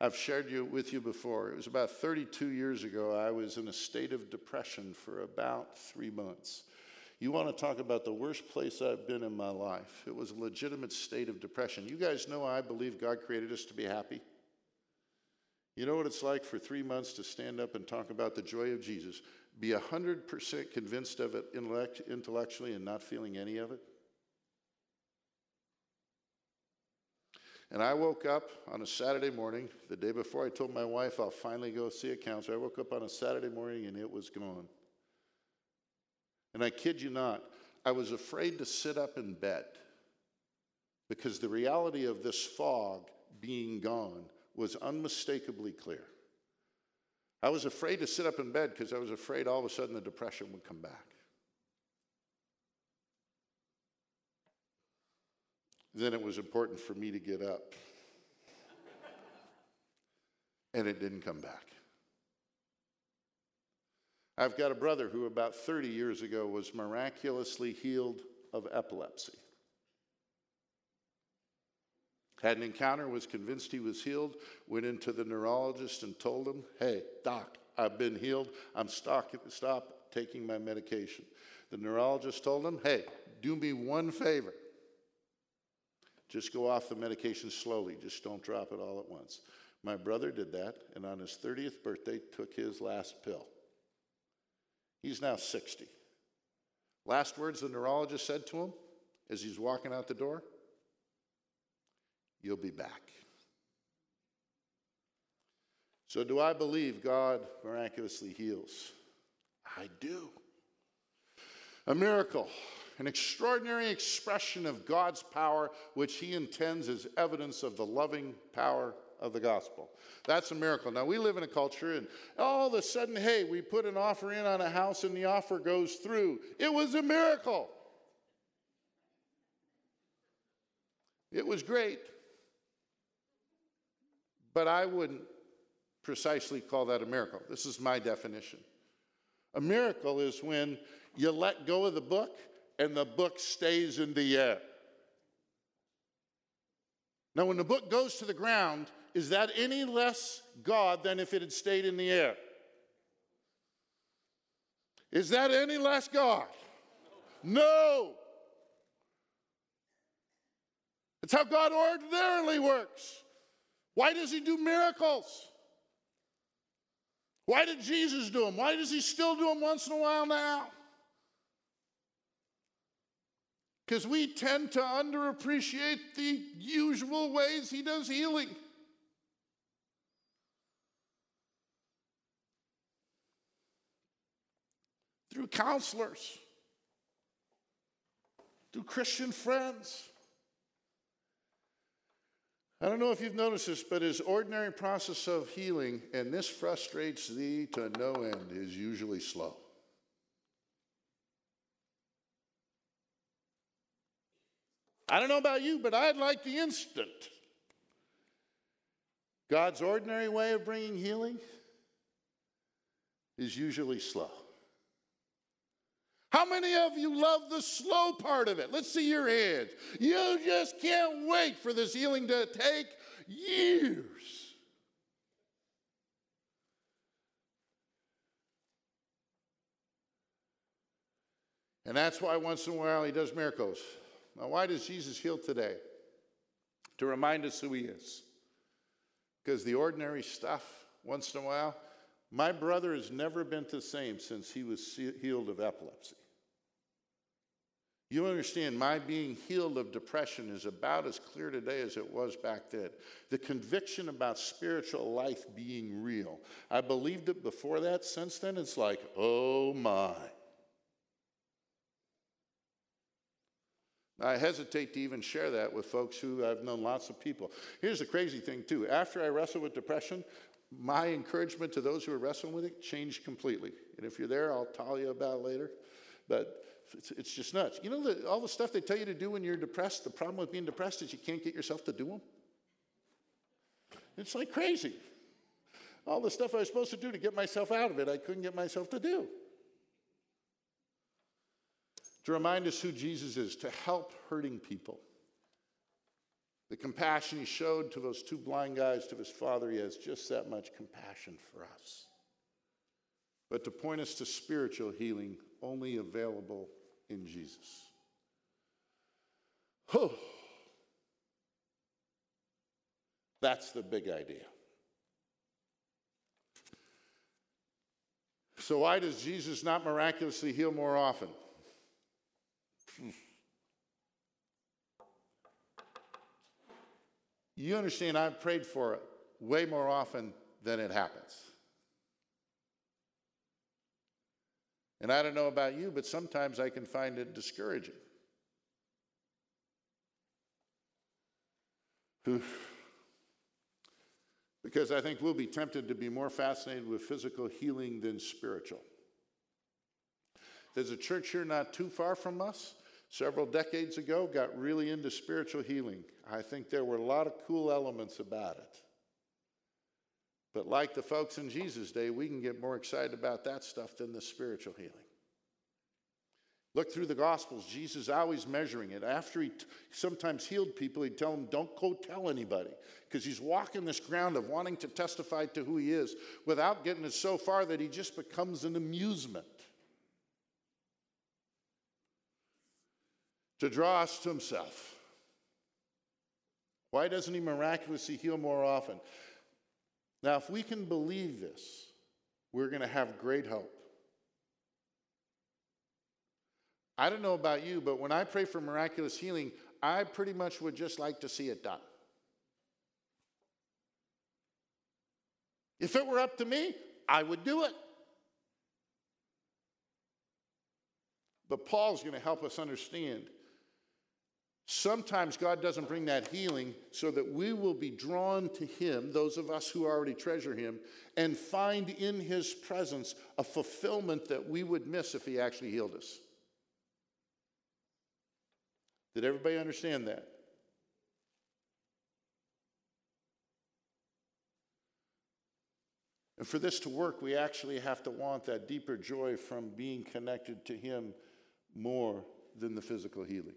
I've 0.00 0.16
shared 0.16 0.50
you 0.50 0.66
with 0.66 0.92
you 0.92 1.00
before. 1.00 1.50
It 1.50 1.56
was 1.56 1.66
about 1.66 1.90
32 1.90 2.48
years 2.48 2.84
ago. 2.84 3.16
I 3.16 3.30
was 3.30 3.56
in 3.56 3.68
a 3.68 3.72
state 3.72 4.12
of 4.12 4.28
depression 4.28 4.92
for 4.92 5.22
about 5.22 5.78
three 5.78 6.10
months. 6.10 6.64
You 7.20 7.32
want 7.32 7.46
to 7.46 7.58
talk 7.58 7.78
about 7.78 8.04
the 8.04 8.12
worst 8.12 8.48
place 8.50 8.82
I've 8.82 9.06
been 9.06 9.22
in 9.22 9.34
my 9.34 9.48
life? 9.48 10.02
It 10.06 10.14
was 10.14 10.32
a 10.32 10.34
legitimate 10.34 10.92
state 10.92 11.30
of 11.30 11.40
depression. 11.40 11.88
You 11.88 11.96
guys 11.96 12.28
know 12.28 12.44
I 12.44 12.60
believe 12.60 13.00
God 13.00 13.18
created 13.24 13.50
us 13.50 13.64
to 13.66 13.74
be 13.74 13.84
happy. 13.84 14.20
You 15.76 15.86
know 15.86 15.96
what 15.96 16.06
it's 16.06 16.22
like 16.22 16.44
for 16.44 16.58
three 16.58 16.82
months 16.82 17.12
to 17.14 17.24
stand 17.24 17.60
up 17.60 17.74
and 17.74 17.86
talk 17.86 18.10
about 18.10 18.34
the 18.34 18.42
joy 18.42 18.70
of 18.70 18.80
Jesus, 18.80 19.22
be 19.58 19.70
100% 19.70 20.72
convinced 20.72 21.20
of 21.20 21.34
it 21.34 21.46
intellectually 21.54 22.74
and 22.74 22.84
not 22.84 23.02
feeling 23.02 23.36
any 23.36 23.56
of 23.56 23.72
it? 23.72 23.80
And 27.70 27.82
I 27.82 27.92
woke 27.92 28.24
up 28.24 28.50
on 28.70 28.82
a 28.82 28.86
Saturday 28.86 29.30
morning, 29.30 29.68
the 29.88 29.96
day 29.96 30.12
before 30.12 30.46
I 30.46 30.48
told 30.48 30.72
my 30.72 30.84
wife 30.84 31.18
I'll 31.18 31.30
finally 31.30 31.72
go 31.72 31.88
see 31.88 32.12
a 32.12 32.16
counselor. 32.16 32.56
I 32.56 32.60
woke 32.60 32.78
up 32.78 32.92
on 32.92 33.02
a 33.02 33.08
Saturday 33.08 33.48
morning 33.48 33.86
and 33.86 33.96
it 33.96 34.08
was 34.08 34.30
gone. 34.30 34.66
And 36.52 36.62
I 36.62 36.70
kid 36.70 37.02
you 37.02 37.10
not, 37.10 37.42
I 37.84 37.90
was 37.90 38.12
afraid 38.12 38.58
to 38.58 38.64
sit 38.64 38.96
up 38.96 39.18
in 39.18 39.34
bed 39.34 39.64
because 41.08 41.40
the 41.40 41.48
reality 41.48 42.04
of 42.04 42.22
this 42.22 42.46
fog 42.46 43.08
being 43.40 43.80
gone 43.80 44.24
was 44.54 44.76
unmistakably 44.76 45.72
clear. 45.72 46.04
I 47.42 47.50
was 47.50 47.64
afraid 47.64 47.98
to 48.00 48.06
sit 48.06 48.26
up 48.26 48.38
in 48.38 48.52
bed 48.52 48.70
because 48.70 48.92
I 48.92 48.98
was 48.98 49.10
afraid 49.10 49.46
all 49.46 49.58
of 49.58 49.64
a 49.64 49.68
sudden 49.68 49.94
the 49.94 50.00
depression 50.00 50.46
would 50.52 50.64
come 50.64 50.80
back. 50.80 51.06
Then 55.94 56.12
it 56.12 56.22
was 56.22 56.38
important 56.38 56.80
for 56.80 56.94
me 56.94 57.10
to 57.10 57.18
get 57.18 57.42
up. 57.42 57.74
and 60.72 60.88
it 60.88 61.00
didn't 61.00 61.20
come 61.20 61.40
back. 61.40 61.66
I've 64.36 64.56
got 64.56 64.72
a 64.72 64.74
brother 64.74 65.08
who, 65.08 65.26
about 65.26 65.54
30 65.54 65.86
years 65.86 66.22
ago, 66.22 66.46
was 66.46 66.74
miraculously 66.74 67.72
healed 67.72 68.22
of 68.52 68.66
epilepsy. 68.72 69.34
Had 72.44 72.58
an 72.58 72.62
encounter, 72.62 73.08
was 73.08 73.24
convinced 73.24 73.72
he 73.72 73.80
was 73.80 74.04
healed, 74.04 74.36
went 74.68 74.84
into 74.84 75.12
the 75.12 75.24
neurologist 75.24 76.02
and 76.02 76.16
told 76.18 76.46
him, 76.46 76.62
Hey, 76.78 77.00
doc, 77.24 77.56
I've 77.78 77.98
been 77.98 78.14
healed. 78.14 78.50
I'm 78.76 78.86
stuck. 78.86 79.30
Stop 79.48 80.10
taking 80.12 80.46
my 80.46 80.58
medication. 80.58 81.24
The 81.70 81.78
neurologist 81.78 82.44
told 82.44 82.66
him, 82.66 82.80
Hey, 82.84 83.04
do 83.40 83.56
me 83.56 83.72
one 83.72 84.10
favor. 84.10 84.52
Just 86.28 86.52
go 86.52 86.68
off 86.68 86.90
the 86.90 86.94
medication 86.94 87.50
slowly. 87.50 87.96
Just 88.02 88.22
don't 88.22 88.42
drop 88.42 88.72
it 88.72 88.78
all 88.78 89.00
at 89.00 89.08
once. 89.08 89.40
My 89.82 89.96
brother 89.96 90.30
did 90.30 90.52
that, 90.52 90.74
and 90.94 91.06
on 91.06 91.20
his 91.20 91.38
30th 91.42 91.82
birthday, 91.82 92.20
took 92.36 92.52
his 92.52 92.78
last 92.78 93.24
pill. 93.24 93.46
He's 95.02 95.22
now 95.22 95.36
60. 95.36 95.86
Last 97.06 97.38
words 97.38 97.62
the 97.62 97.70
neurologist 97.70 98.26
said 98.26 98.46
to 98.48 98.64
him 98.64 98.72
as 99.30 99.40
he's 99.40 99.58
walking 99.58 99.94
out 99.94 100.08
the 100.08 100.12
door 100.14 100.42
You'll 102.44 102.56
be 102.56 102.70
back. 102.70 103.02
So, 106.06 106.22
do 106.22 106.38
I 106.38 106.52
believe 106.52 107.02
God 107.02 107.40
miraculously 107.64 108.32
heals? 108.32 108.92
I 109.76 109.88
do. 110.00 110.28
A 111.88 111.94
miracle 111.94 112.48
an 112.98 113.06
extraordinary 113.06 113.88
expression 113.88 114.66
of 114.66 114.86
God's 114.86 115.22
power, 115.22 115.70
which 115.94 116.16
he 116.16 116.34
intends 116.34 116.88
as 116.88 117.06
evidence 117.16 117.62
of 117.62 117.76
the 117.76 117.86
loving 117.86 118.34
power 118.52 118.94
of 119.20 119.32
the 119.32 119.40
gospel. 119.40 119.90
That's 120.26 120.50
a 120.50 120.54
miracle. 120.54 120.92
Now, 120.92 121.04
we 121.04 121.18
live 121.18 121.36
in 121.36 121.42
a 121.42 121.48
culture, 121.48 121.94
and 121.94 122.06
all 122.38 122.68
of 122.68 122.74
a 122.74 122.82
sudden, 122.82 123.16
hey, 123.16 123.44
we 123.44 123.62
put 123.62 123.84
an 123.84 123.96
offer 123.96 124.32
in 124.32 124.46
on 124.46 124.60
a 124.60 124.70
house 124.70 125.04
and 125.04 125.16
the 125.16 125.24
offer 125.24 125.58
goes 125.58 125.96
through. 125.96 126.40
It 126.58 126.72
was 126.72 126.94
a 126.94 127.02
miracle. 127.02 127.68
It 131.32 131.46
was 131.46 131.62
great. 131.62 131.98
But 134.54 134.68
I 134.68 134.86
wouldn't 134.86 135.22
precisely 136.02 136.60
call 136.60 136.86
that 136.86 137.02
a 137.02 137.06
miracle. 137.06 137.40
This 137.50 137.66
is 137.66 137.80
my 137.80 137.98
definition. 137.98 138.60
A 139.54 139.60
miracle 139.60 140.20
is 140.20 140.42
when 140.42 140.78
you 141.16 141.30
let 141.30 141.66
go 141.66 141.84
of 141.86 141.94
the 141.94 142.00
book 142.00 142.38
and 142.78 142.96
the 142.96 143.04
book 143.04 143.38
stays 143.38 143.98
in 143.98 144.14
the 144.14 144.36
air. 144.36 144.58
Now, 147.36 147.46
when 147.46 147.56
the 147.56 147.64
book 147.64 147.90
goes 147.90 148.16
to 148.18 148.24
the 148.24 148.34
ground, 148.34 148.86
is 149.12 149.28
that 149.30 149.50
any 149.56 149.84
less 149.84 150.42
God 150.62 151.02
than 151.02 151.18
if 151.18 151.34
it 151.34 151.42
had 151.42 151.52
stayed 151.52 151.84
in 151.84 151.96
the 151.96 152.10
air? 152.10 152.36
Is 155.10 155.30
that 155.30 155.50
any 155.50 155.78
less 155.78 156.06
God? 156.06 156.46
No. 157.42 158.12
It's 161.22 161.32
how 161.32 161.44
God 161.44 161.72
ordinarily 161.72 162.58
works. 162.58 163.23
Why 163.94 164.12
does 164.12 164.30
He 164.30 164.40
do 164.40 164.56
miracles? 164.56 165.48
Why 167.46 167.64
did 167.64 167.80
Jesus 167.80 168.30
do 168.30 168.46
them? 168.46 168.56
Why 168.56 168.76
does 168.76 168.90
He 168.90 169.00
still 169.00 169.36
do 169.36 169.48
them 169.48 169.60
once 169.60 169.86
in 169.86 169.92
a 169.92 169.96
while 169.96 170.26
now? 170.26 170.68
because 173.86 174.06
we 174.06 174.26
tend 174.26 174.72
to 174.72 174.80
underappreciate 174.80 175.98
the 176.16 176.40
usual 176.58 177.32
ways 177.32 177.70
he 177.70 177.82
does 177.82 178.08
healing. 178.08 178.48
Through 185.32 185.48
counselors, 185.48 186.38
through 188.72 188.84
Christian 188.84 189.32
friends. 189.32 190.08
I 192.84 192.88
don't 192.90 192.98
know 192.98 193.12
if 193.12 193.22
you've 193.22 193.34
noticed 193.34 193.66
this, 193.66 193.82
but 193.82 194.02
his 194.02 194.20
ordinary 194.20 194.70
process 194.70 195.26
of 195.26 195.48
healing, 195.48 196.02
and 196.12 196.30
this 196.30 196.46
frustrates 196.46 197.28
thee 197.28 197.66
to 197.72 197.90
no 197.98 198.12
end, 198.12 198.52
is 198.52 198.76
usually 198.76 199.20
slow. 199.20 199.56
I 205.08 205.18
don't 205.18 205.30
know 205.30 205.38
about 205.38 205.62
you, 205.62 205.78
but 205.78 205.94
I'd 205.94 206.18
like 206.18 206.44
the 206.44 206.58
instant. 206.58 207.08
God's 209.50 209.80
ordinary 209.80 210.28
way 210.28 210.52
of 210.52 210.66
bringing 210.66 210.98
healing 210.98 211.38
is 213.38 213.56
usually 213.56 213.98
slow. 213.98 214.43
How 216.34 216.44
many 216.44 216.74
of 216.74 216.98
you 216.98 217.16
love 217.16 217.42
the 217.48 217.62
slow 217.62 218.12
part 218.12 218.48
of 218.48 218.58
it? 218.58 218.72
Let's 218.72 218.92
see 218.92 219.08
your 219.08 219.28
hands. 219.28 219.70
You 220.00 220.40
just 220.44 220.80
can't 220.80 221.28
wait 221.28 221.56
for 221.56 221.72
this 221.72 221.94
healing 221.94 222.26
to 222.26 222.46
take 222.46 222.88
years. 223.28 224.56
And 231.86 231.96
that's 231.96 232.20
why 232.20 232.36
once 232.36 232.66
in 232.66 232.72
a 232.72 232.76
while 232.78 233.04
he 233.04 233.12
does 233.12 233.32
miracles. 233.32 233.78
Now, 234.36 234.48
why 234.48 234.66
does 234.66 234.84
Jesus 234.84 235.16
heal 235.16 235.38
today? 235.38 235.76
To 236.98 237.06
remind 237.06 237.44
us 237.44 237.60
who 237.60 237.72
he 237.74 237.82
is. 237.82 238.24
Because 239.44 239.62
the 239.62 239.76
ordinary 239.76 240.24
stuff, 240.24 240.64
once 241.04 241.32
in 241.32 241.42
a 241.42 241.44
while, 241.44 241.76
my 242.32 242.50
brother 242.50 242.92
has 242.92 243.12
never 243.12 243.44
been 243.44 243.66
the 243.70 243.80
same 243.80 244.18
since 244.18 244.50
he 244.50 244.64
was 244.64 244.98
healed 245.22 245.48
of 245.48 245.60
epilepsy. 245.60 246.16
You 248.10 248.26
understand, 248.26 248.78
my 248.78 248.98
being 248.98 249.36
healed 249.48 249.78
of 249.78 249.90
depression 249.90 250.50
is 250.50 250.66
about 250.66 251.06
as 251.06 251.18
clear 251.18 251.50
today 251.50 251.80
as 251.80 251.96
it 251.96 252.12
was 252.12 252.36
back 252.36 252.70
then. 252.70 252.90
The 253.30 253.38
conviction 253.38 254.08
about 254.08 254.38
spiritual 254.38 255.12
life 255.12 255.44
being 255.56 256.02
real. 256.02 256.38
I 256.70 256.80
believed 256.80 257.28
it 257.28 257.42
before 257.42 257.80
that. 257.80 258.04
Since 258.04 258.38
then, 258.38 258.56
it's 258.56 258.76
like, 258.76 259.00
oh 259.16 259.72
my. 259.74 260.14
I 264.20 264.36
hesitate 264.36 264.94
to 264.94 265.00
even 265.00 265.20
share 265.20 265.50
that 265.50 265.72
with 265.72 265.86
folks 265.86 266.16
who 266.16 266.46
I've 266.46 266.62
known 266.62 266.82
lots 266.82 267.10
of 267.10 267.18
people. 267.18 267.50
Here's 267.80 267.98
the 267.98 268.06
crazy 268.06 268.38
thing, 268.38 268.62
too. 268.66 268.86
After 268.86 269.24
I 269.24 269.28
wrestled 269.28 269.64
with 269.64 269.74
depression, 269.74 270.22
my 270.70 271.08
encouragement 271.08 271.72
to 271.72 271.80
those 271.80 272.04
who 272.04 272.12
are 272.12 272.18
wrestling 272.18 272.52
with 272.52 272.64
it 272.64 272.80
changed 272.80 273.24
completely. 273.24 273.72
And 273.96 274.06
if 274.06 274.18
you're 274.18 274.28
there, 274.28 274.52
I'll 274.52 274.66
tell 274.66 274.98
you 274.98 275.10
about 275.10 275.38
it 275.38 275.44
later. 275.44 275.70
But 276.28 276.64
it's, 276.94 277.10
it's 277.12 277.32
just 277.32 277.54
nuts. 277.54 277.80
You 277.82 277.90
know, 277.90 278.02
the, 278.02 278.28
all 278.28 278.40
the 278.40 278.48
stuff 278.48 278.72
they 278.72 278.80
tell 278.80 278.96
you 278.96 279.04
to 279.04 279.14
do 279.14 279.30
when 279.30 279.44
you're 279.44 279.56
depressed, 279.56 280.04
the 280.04 280.10
problem 280.10 280.36
with 280.36 280.52
being 280.52 280.64
depressed 280.64 281.02
is 281.02 281.12
you 281.12 281.18
can't 281.18 281.42
get 281.42 281.54
yourself 281.54 281.84
to 281.84 281.92
do 281.92 282.06
them. 282.06 282.20
It's 284.16 284.34
like 284.34 284.52
crazy. 284.52 284.94
All 286.06 286.20
the 286.20 286.30
stuff 286.30 286.54
I 286.54 286.58
was 286.58 286.68
supposed 286.68 286.90
to 286.90 286.96
do 286.96 287.10
to 287.10 287.18
get 287.18 287.34
myself 287.34 287.72
out 287.72 287.90
of 287.90 287.98
it, 287.98 288.08
I 288.08 288.16
couldn't 288.16 288.42
get 288.42 288.54
myself 288.54 288.90
to 288.90 289.00
do. 289.00 289.26
To 292.24 292.32
remind 292.32 292.66
us 292.66 292.80
who 292.80 292.92
Jesus 292.92 293.36
is, 293.36 293.56
to 293.56 293.70
help 293.84 294.12
hurting 294.30 294.58
people. 294.58 295.00
The 296.70 296.76
compassion 296.76 297.38
he 297.38 297.44
showed 297.44 297.92
to 297.92 298.00
those 298.00 298.22
two 298.22 298.38
blind 298.38 298.76
guys, 298.76 299.06
to 299.08 299.16
his 299.16 299.28
father, 299.28 299.70
he 299.70 299.78
has 299.78 299.96
just 299.96 300.28
that 300.30 300.48
much 300.48 300.74
compassion 300.76 301.36
for 301.52 301.64
us. 301.64 302.06
But 303.50 303.64
to 303.64 303.70
point 303.70 304.00
us 304.00 304.14
to 304.14 304.26
spiritual 304.26 304.90
healing 304.90 305.36
only 305.62 305.98
available 305.98 306.68
in 307.08 307.26
Jesus. 307.26 307.82
That's 313.40 313.72
the 313.72 313.82
big 313.82 314.08
idea. 314.08 314.46
So, 318.58 318.78
why 318.78 318.98
does 318.98 319.22
Jesus 319.22 319.62
not 319.62 319.84
miraculously 319.84 320.52
heal 320.52 320.72
more 320.72 320.96
often? 320.96 321.28
You 327.56 327.76
understand, 327.76 328.18
I've 328.18 328.40
prayed 328.40 328.66
for 328.66 328.94
it 328.94 329.02
way 329.40 329.66
more 329.66 329.88
often 329.88 330.32
than 330.62 330.80
it 330.80 330.90
happens. 330.90 331.53
And 335.04 335.12
I 335.12 335.22
don't 335.22 335.34
know 335.34 335.48
about 335.48 335.76
you, 335.76 335.92
but 335.94 336.06
sometimes 336.06 336.58
I 336.58 336.70
can 336.70 336.86
find 336.86 337.18
it 337.18 337.34
discouraging. 337.34 337.92
because 344.64 344.90
I 344.90 345.02
think 345.02 345.20
we'll 345.20 345.34
be 345.34 345.46
tempted 345.46 345.88
to 345.88 345.94
be 345.94 346.08
more 346.08 346.30
fascinated 346.30 346.88
with 346.88 347.02
physical 347.02 347.48
healing 347.48 348.00
than 348.00 348.18
spiritual. 348.18 348.80
There's 350.74 350.88
a 350.88 350.96
church 350.96 351.28
here 351.28 351.44
not 351.44 351.74
too 351.74 351.90
far 351.90 352.16
from 352.16 352.40
us, 352.40 352.72
several 353.10 353.44
decades 353.44 353.98
ago, 353.98 354.26
got 354.26 354.58
really 354.58 354.88
into 354.88 355.10
spiritual 355.10 355.62
healing. 355.62 356.02
I 356.32 356.40
think 356.40 356.70
there 356.70 356.86
were 356.86 356.96
a 356.96 357.04
lot 357.04 357.26
of 357.26 357.34
cool 357.46 357.70
elements 357.70 358.20
about 358.20 358.56
it. 358.56 358.80
But 360.54 360.68
like 360.68 360.94
the 360.94 361.02
folks 361.02 361.38
in 361.38 361.50
Jesus' 361.50 361.90
day, 361.90 362.10
we 362.10 362.28
can 362.28 362.40
get 362.40 362.60
more 362.60 362.76
excited 362.76 363.12
about 363.12 363.44
that 363.44 363.64
stuff 363.64 363.96
than 363.96 364.12
the 364.12 364.20
spiritual 364.20 364.74
healing. 364.76 364.92
Look 366.76 366.92
through 366.92 367.06
the 367.06 367.14
Gospels, 367.14 367.66
Jesus 367.66 368.08
always 368.08 368.46
measuring 368.46 368.90
it. 368.90 369.04
After 369.04 369.42
he 369.42 369.50
t- 369.50 369.64
sometimes 369.92 370.44
healed 370.44 370.74
people, 370.74 371.04
he'd 371.04 371.18
tell 371.18 371.30
them, 371.30 371.46
Don't 371.50 371.74
go 371.76 371.94
tell 371.94 372.28
anybody, 372.28 372.70
because 373.08 373.24
he's 373.24 373.40
walking 373.40 373.84
this 373.84 374.00
ground 374.00 374.36
of 374.36 374.48
wanting 374.48 374.76
to 374.78 374.88
testify 374.88 375.46
to 375.46 375.62
who 375.62 375.76
he 375.76 375.92
is 375.92 376.16
without 376.46 376.84
getting 376.84 377.04
it 377.04 377.12
so 377.12 377.36
far 377.36 377.64
that 377.64 377.80
he 377.80 377.86
just 377.86 378.16
becomes 378.16 378.64
an 378.64 378.74
amusement. 378.74 379.44
To 383.60 383.70
draw 383.70 384.00
us 384.00 384.18
to 384.20 384.28
himself. 384.28 384.94
Why 386.90 387.06
doesn't 387.06 387.32
he 387.32 387.40
miraculously 387.40 388.16
heal 388.16 388.36
more 388.36 388.64
often? 388.64 388.96
Now, 390.24 390.36
if 390.36 390.48
we 390.48 390.62
can 390.62 390.86
believe 390.86 391.38
this, 391.38 391.88
we're 392.50 392.70
going 392.70 392.80
to 392.80 392.88
have 392.88 393.18
great 393.18 393.46
hope. 393.46 393.70
I 396.96 397.10
don't 397.10 397.20
know 397.20 397.34
about 397.34 397.62
you, 397.62 397.82
but 397.82 398.00
when 398.00 398.10
I 398.10 398.24
pray 398.24 398.46
for 398.46 398.58
miraculous 398.58 399.18
healing, 399.18 399.52
I 399.82 400.02
pretty 400.04 400.32
much 400.32 400.62
would 400.62 400.76
just 400.76 400.98
like 400.98 401.20
to 401.20 401.28
see 401.28 401.50
it 401.50 401.62
done. 401.62 401.80
If 405.78 405.94
it 405.94 406.06
were 406.06 406.18
up 406.18 406.38
to 406.38 406.46
me, 406.46 406.74
I 407.06 407.22
would 407.22 407.44
do 407.44 407.64
it. 407.64 407.74
But 411.50 411.66
Paul's 411.66 412.00
going 412.00 412.14
to 412.14 412.18
help 412.18 412.44
us 412.44 412.58
understand 412.58 413.24
Sometimes 414.66 415.36
God 415.36 415.60
doesn't 415.60 415.88
bring 415.88 416.06
that 416.06 416.28
healing 416.28 416.74
so 416.90 417.10
that 417.10 417.30
we 417.30 417.52
will 417.52 417.74
be 417.74 417.90
drawn 417.90 418.48
to 418.50 418.64
Him, 418.64 419.12
those 419.12 419.36
of 419.36 419.50
us 419.50 419.68
who 419.68 419.84
already 419.84 420.14
treasure 420.14 420.54
Him, 420.54 420.78
and 421.18 421.36
find 421.36 421.90
in 421.90 422.18
His 422.18 422.54
presence 422.54 423.14
a 423.36 423.44
fulfillment 423.44 424.26
that 424.28 424.48
we 424.48 424.62
would 424.62 424.86
miss 424.86 425.14
if 425.14 425.26
He 425.26 425.38
actually 425.38 425.70
healed 425.70 425.94
us. 425.94 426.18
Did 429.14 429.24
everybody 429.24 429.58
understand 429.58 430.08
that? 430.08 430.26
And 436.38 436.48
for 436.48 436.58
this 436.58 436.80
to 436.80 436.88
work, 436.88 437.20
we 437.22 437.36
actually 437.36 437.78
have 437.80 438.02
to 438.04 438.10
want 438.10 438.46
that 438.46 438.66
deeper 438.66 438.96
joy 438.96 439.36
from 439.36 439.68
being 439.76 440.04
connected 440.04 440.64
to 440.64 440.76
Him 440.76 441.12
more 441.74 442.24
than 442.58 442.74
the 442.74 442.82
physical 442.82 443.24
healing. 443.24 443.54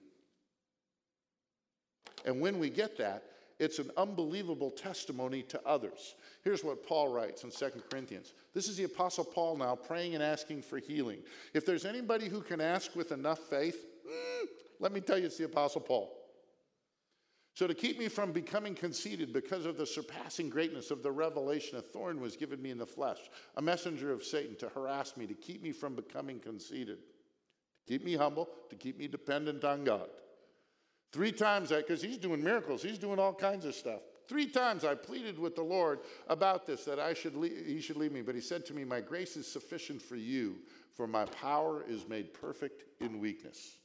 And 2.26 2.42
when 2.42 2.60
we 2.60 2.70
get 2.70 2.98
that, 2.98 3.24
it's 3.60 3.80
an 3.80 3.90
unbelievable 3.98 4.70
testimony 4.70 5.42
to 5.44 5.60
others. 5.66 6.16
Here's 6.44 6.64
what 6.64 6.86
Paul 6.86 7.08
writes 7.08 7.44
in 7.44 7.50
2 7.50 7.82
Corinthians. 7.90 8.34
This 8.54 8.68
is 8.68 8.78
the 8.78 8.84
Apostle 8.84 9.24
Paul 9.24 9.58
now 9.58 9.76
praying 9.76 10.14
and 10.14 10.24
asking 10.24 10.62
for 10.62 10.78
healing. 10.78 11.20
If 11.54 11.66
there's 11.66 11.86
anybody 11.86 12.28
who 12.28 12.42
can 12.42 12.62
ask 12.62 12.96
with 12.96 13.12
enough 13.12 13.40
faith, 13.40 13.84
mm, 14.08 14.48
let 14.80 14.92
me 14.92 15.02
tell 15.02 15.18
you, 15.18 15.26
it's 15.26 15.38
the 15.38 15.46
Apostle 15.46 15.82
Paul. 15.82 16.14
So, 17.56 17.66
to 17.66 17.74
keep 17.74 17.98
me 17.98 18.08
from 18.08 18.32
becoming 18.32 18.76
conceited 18.76 19.34
because 19.34 19.66
of 19.66 19.78
the 19.78 19.86
surpassing 19.88 20.48
greatness 20.48 20.92
of 20.92 21.02
the 21.02 21.12
revelation, 21.12 21.80
a 21.80 21.82
thorn 21.82 22.22
was 22.22 22.38
given 22.38 22.62
me 22.62 22.70
in 22.70 22.78
the 22.78 22.86
flesh, 22.86 23.18
a 23.56 23.62
messenger 23.64 24.12
of 24.12 24.24
Satan 24.24 24.56
to 24.58 24.70
harass 24.70 25.18
me, 25.18 25.26
to 25.26 25.34
keep 25.34 25.64
me 25.64 25.72
from 25.72 25.96
becoming 25.96 26.40
conceited, 26.40 27.00
to 27.00 27.94
keep 27.94 28.06
me 28.06 28.14
humble, 28.14 28.48
to 28.70 28.76
keep 28.76 29.00
me 29.00 29.08
dependent 29.08 29.64
on 29.64 29.84
God. 29.84 30.08
Three 31.12 31.32
times, 31.32 31.70
because 31.70 32.02
he's 32.02 32.18
doing 32.18 32.44
miracles, 32.44 32.84
he's 32.84 32.98
doing 32.98 33.20
all 33.20 33.34
kinds 33.34 33.66
of 33.66 33.74
stuff. 33.74 34.02
Three 34.28 34.48
times 34.48 34.84
I 34.84 34.94
pleaded 34.94 35.40
with 35.40 35.56
the 35.56 35.64
Lord 35.64 36.00
about 36.28 36.66
this, 36.66 36.84
that 36.84 37.00
I 37.00 37.14
should 37.14 37.36
leave, 37.36 37.66
he 37.66 37.80
should 37.80 37.96
leave 37.96 38.12
me. 38.12 38.22
But 38.22 38.36
he 38.36 38.42
said 38.42 38.66
to 38.66 38.74
me, 38.74 38.84
My 38.84 39.00
grace 39.00 39.38
is 39.38 39.48
sufficient 39.48 40.02
for 40.02 40.18
you, 40.18 40.58
for 40.94 41.08
my 41.08 41.26
power 41.26 41.86
is 41.88 42.08
made 42.08 42.34
perfect 42.34 42.84
in 43.02 43.20
weakness. 43.20 43.78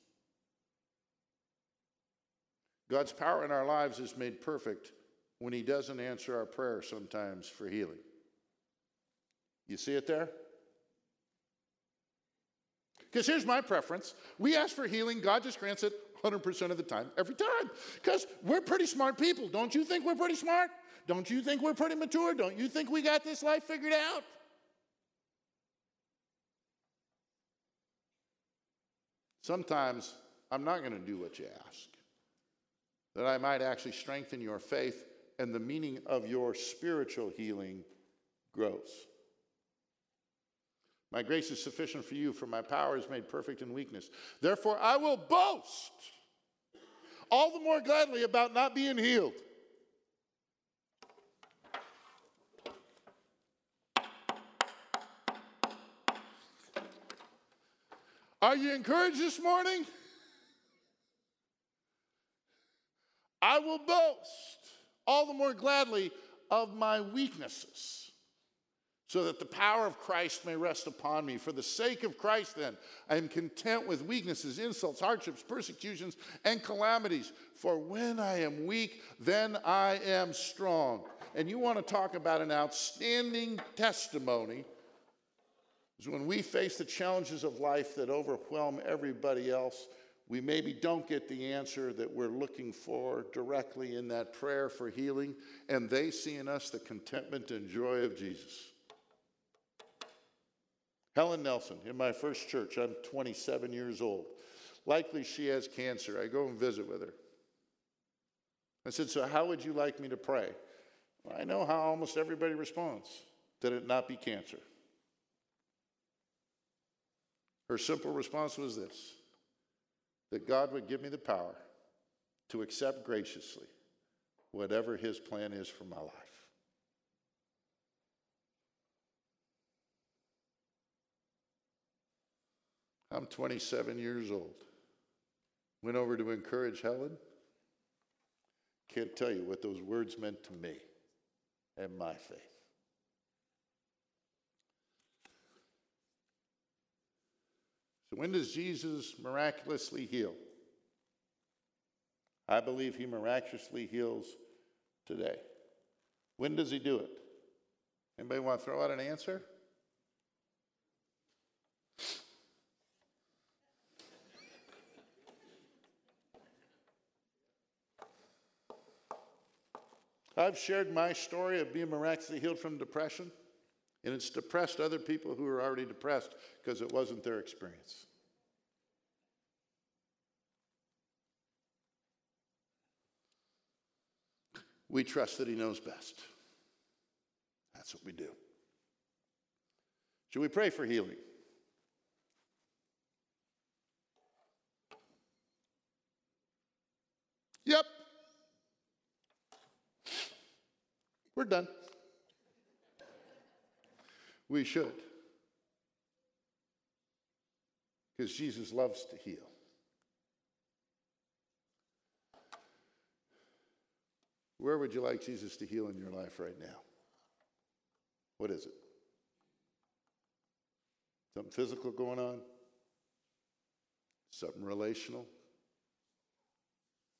God's 2.91 3.13
power 3.13 3.45
in 3.45 3.53
our 3.53 3.65
lives 3.65 4.01
is 4.01 4.17
made 4.17 4.41
perfect 4.41 4.93
when 5.39 5.53
he 5.53 5.63
doesn't 5.63 6.01
answer 6.01 6.37
our 6.37 6.45
prayer 6.45 6.83
sometimes 6.83 7.49
for 7.49 7.69
healing. 7.69 7.99
You 9.69 9.77
see 9.77 9.95
it 9.95 10.07
there? 10.07 10.29
Because 13.13 13.27
here's 13.27 13.45
my 13.45 13.61
preference. 13.61 14.15
We 14.39 14.57
ask 14.57 14.75
for 14.75 14.87
healing, 14.87 15.21
God 15.21 15.43
just 15.43 15.61
grants 15.61 15.83
it 15.83 15.93
100% 16.25 16.71
of 16.71 16.77
the 16.77 16.83
time, 16.83 17.11
every 17.19 17.35
time. 17.35 17.71
Because 17.97 18.27
we're 18.43 18.63
pretty 18.63 18.87
smart 18.87 19.19
people. 19.19 19.49
Don't 19.49 19.75
you 19.75 19.85
think 19.85 20.07
we're 20.07 20.15
pretty 20.15 20.35
smart? 20.35 20.71
Don't 21.07 21.29
you 21.29 21.43
think 21.43 21.63
we're 21.63 21.75
pretty 21.75 21.95
mature? 21.95 22.33
Don't 22.33 22.57
you 22.57 22.69
think 22.69 22.91
we 22.91 23.03
got 23.03 23.23
this 23.23 23.43
life 23.43 23.65
figured 23.65 23.93
out? 23.93 24.23
Sometimes 29.43 30.15
I'm 30.51 30.65
not 30.65 30.81
going 30.81 30.93
to 30.93 31.05
do 31.05 31.19
what 31.19 31.39
you 31.39 31.47
ask. 31.69 31.89
That 33.15 33.27
I 33.27 33.37
might 33.37 33.61
actually 33.61 33.93
strengthen 33.93 34.41
your 34.41 34.59
faith 34.59 35.05
and 35.39 35.55
the 35.55 35.61
meaning 35.61 35.99
of 36.07 36.27
your 36.27 36.55
spiritual 36.55 37.31
healing 37.37 37.81
grows. 38.55 38.89
My 41.13 41.23
grace 41.23 41.51
is 41.51 41.63
sufficient 41.63 42.05
for 42.05 42.15
you, 42.15 42.33
for 42.33 42.47
my 42.47 42.63
power 42.63 42.97
is 42.97 43.09
made 43.11 43.29
perfect 43.29 43.61
in 43.61 43.73
weakness. 43.73 44.09
Therefore, 44.41 44.79
I 44.81 44.97
will 44.97 45.19
boast 45.19 45.93
all 47.31 47.53
the 47.53 47.61
more 47.61 47.81
gladly 47.81 48.23
about 48.23 48.55
not 48.55 48.75
being 48.75 48.97
healed. 48.97 49.35
Are 58.41 58.57
you 58.57 58.73
encouraged 58.73 59.19
this 59.19 59.41
morning? 59.41 59.87
I 63.41 63.59
will 63.59 63.79
boast 63.79 64.73
all 65.07 65.27
the 65.27 65.35
more 65.35 65.53
gladly 65.53 66.11
of 66.51 66.75
my 66.75 67.01
weaknesses 67.01 68.12
so 69.13 69.25
that 69.25 69.39
the 69.39 69.45
power 69.45 69.87
of 69.87 69.99
Christ 69.99 70.47
may 70.47 70.57
rest 70.57 70.87
upon 70.87 71.27
me. 71.27 71.37
For 71.37 71.53
the 71.53 71.63
sake 71.63 72.03
of 72.03 72.17
Christ, 72.17 72.57
then, 72.57 72.79
I 73.11 73.17
am 73.17 73.29
content 73.29 73.87
with 73.87 74.07
weaknesses, 74.07 74.59
insults, 74.59 75.01
hardships, 75.01 75.43
persecutions, 75.43 76.17
and 76.47 76.63
calamities. 76.63 77.31
For 77.55 77.77
when 77.77 78.19
I 78.19 78.41
am 78.41 78.65
weak, 78.65 79.03
then 79.21 79.59
I 79.67 80.01
am 80.03 80.33
strong. 80.33 81.03
And 81.35 81.51
you 81.51 81.59
want 81.59 81.77
to 81.77 81.83
talk 81.83 82.15
about 82.15 82.41
an 82.41 82.51
outstanding 82.51 83.61
testimony 83.77 84.65
is 86.01 86.09
when 86.09 86.27
we 86.27 86.41
face 86.41 86.79
the 86.79 86.85
challenges 86.87 87.45
of 87.45 87.61
life 87.61 87.95
that 87.97 88.09
overwhelm 88.09 88.81
everybody 88.83 89.51
else. 89.51 89.89
We 90.31 90.41
maybe 90.41 90.73
don't 90.73 91.07
get 91.07 91.29
the 91.29 91.53
answer 91.53 91.93
that 91.93 92.11
we're 92.11 92.29
looking 92.29 92.73
for 92.73 93.27
directly 93.35 93.95
in 93.95 94.09
that 94.09 94.33
prayer 94.33 94.71
for 94.71 94.89
healing, 94.89 95.35
and 95.69 95.91
they 95.91 96.11
see 96.11 96.37
in 96.37 96.49
us 96.49 96.71
the 96.71 96.79
contentment 96.79 97.51
and 97.51 97.69
joy 97.69 97.97
of 98.05 98.17
Jesus. 98.17 98.72
Helen 101.15 101.43
Nelson, 101.43 101.77
in 101.85 101.97
my 101.97 102.13
first 102.13 102.49
church, 102.49 102.79
I'm 102.79 102.95
27 103.11 103.73
years 103.73 104.01
old. 104.01 104.27
Likely 104.87 105.25
she 105.25 105.47
has 105.49 105.69
cancer. 105.69 106.21
I 106.21 106.27
go 106.27 106.49
and 106.49 106.59
visit 106.59 106.89
with 106.89 107.03
her. 107.03 107.15
I 108.87 108.91
said, 108.91 109.11
So, 109.11 109.27
how 109.27 109.47
would 109.47 109.65
you 109.65 109.73
like 109.73 110.01
me 110.01 110.09
to 110.09 110.17
pray? 110.17 110.51
Well, 111.23 111.37
I 111.39 111.45
know 111.45 111.65
how 111.65 111.81
almost 111.81 112.17
everybody 112.17 112.55
responds 112.55 113.09
that 113.61 113.73
it 113.73 113.87
not 113.87 114.09
be 114.09 114.17
cancer. 114.17 114.59
Her 117.69 117.79
simple 117.79 118.13
response 118.13 118.59
was 118.59 118.77
this 118.77 119.15
that 120.31 120.49
God 120.49 120.73
would 120.73 120.89
give 120.89 121.03
me 121.03 121.11
the 121.11 121.19
power 121.19 121.55
to 122.49 122.63
accept 122.63 123.05
graciously 123.05 123.67
whatever 124.51 124.97
His 124.97 125.19
plan 125.19 125.53
is 125.53 125.69
for 125.69 125.85
my 125.85 125.99
life. 125.99 126.22
I'm 133.13 133.27
27 133.27 133.99
years 133.99 134.31
old. 134.31 134.55
Went 135.83 135.97
over 135.97 136.17
to 136.17 136.31
encourage 136.31 136.81
Helen. 136.81 137.17
Can't 138.93 139.15
tell 139.15 139.31
you 139.31 139.43
what 139.43 139.63
those 139.63 139.83
words 139.83 140.19
meant 140.19 140.43
to 140.45 140.53
me 140.53 140.77
and 141.77 141.97
my 141.97 142.15
faith. 142.15 142.39
So, 148.11 148.21
when 148.21 148.33
does 148.33 148.53
Jesus 148.53 149.15
miraculously 149.23 150.07
heal? 150.07 150.35
I 152.49 152.61
believe 152.61 152.97
he 152.97 153.07
miraculously 153.07 153.87
heals 153.87 154.27
today. 155.07 155.37
When 156.37 156.55
does 156.55 156.71
he 156.71 156.79
do 156.79 156.99
it? 156.99 157.11
Anybody 158.19 158.41
want 158.41 158.61
to 158.61 158.65
throw 158.65 158.85
out 158.85 158.91
an 158.91 159.01
answer? 159.01 159.43
I've 170.37 170.59
shared 170.59 170.93
my 170.93 171.13
story 171.13 171.61
of 171.61 171.73
being 171.73 171.91
miraculously 171.91 172.41
healed 172.41 172.59
from 172.59 172.79
depression, 172.79 173.31
and 174.05 174.15
it's 174.15 174.31
depressed 174.31 174.81
other 174.81 174.99
people 174.99 175.35
who 175.35 175.47
are 175.47 175.63
already 175.63 175.85
depressed 175.85 176.35
because 176.63 176.81
it 176.81 176.93
wasn't 176.93 177.23
their 177.23 177.39
experience. 177.39 178.07
We 184.89 185.05
trust 185.05 185.39
that 185.39 185.49
He 185.49 185.55
knows 185.55 185.81
best. 185.81 186.23
That's 187.75 187.95
what 187.95 188.05
we 188.05 188.13
do. 188.13 188.29
Should 190.31 190.41
we 190.41 190.49
pray 190.49 190.71
for 190.71 190.87
healing? 190.87 191.17
Yep. 197.65 197.85
We're 201.43 201.49
done. 201.49 201.67
We 204.49 204.63
should. 204.63 204.93
Because 208.17 208.33
Jesus 208.33 208.73
loves 208.73 209.05
to 209.07 209.17
heal. 209.17 209.43
Where 214.59 214.79
would 214.79 214.95
you 214.95 215.01
like 215.01 215.21
Jesus 215.21 215.57
to 215.57 215.67
heal 215.67 215.89
in 215.89 215.97
your 215.97 216.11
life 216.11 216.39
right 216.39 216.55
now? 216.61 216.77
What 218.39 218.53
is 218.53 218.67
it? 218.67 218.75
Something 221.35 221.51
physical 221.51 221.91
going 221.91 222.21
on? 222.21 222.39
Something 224.31 224.65
relational? 224.65 225.27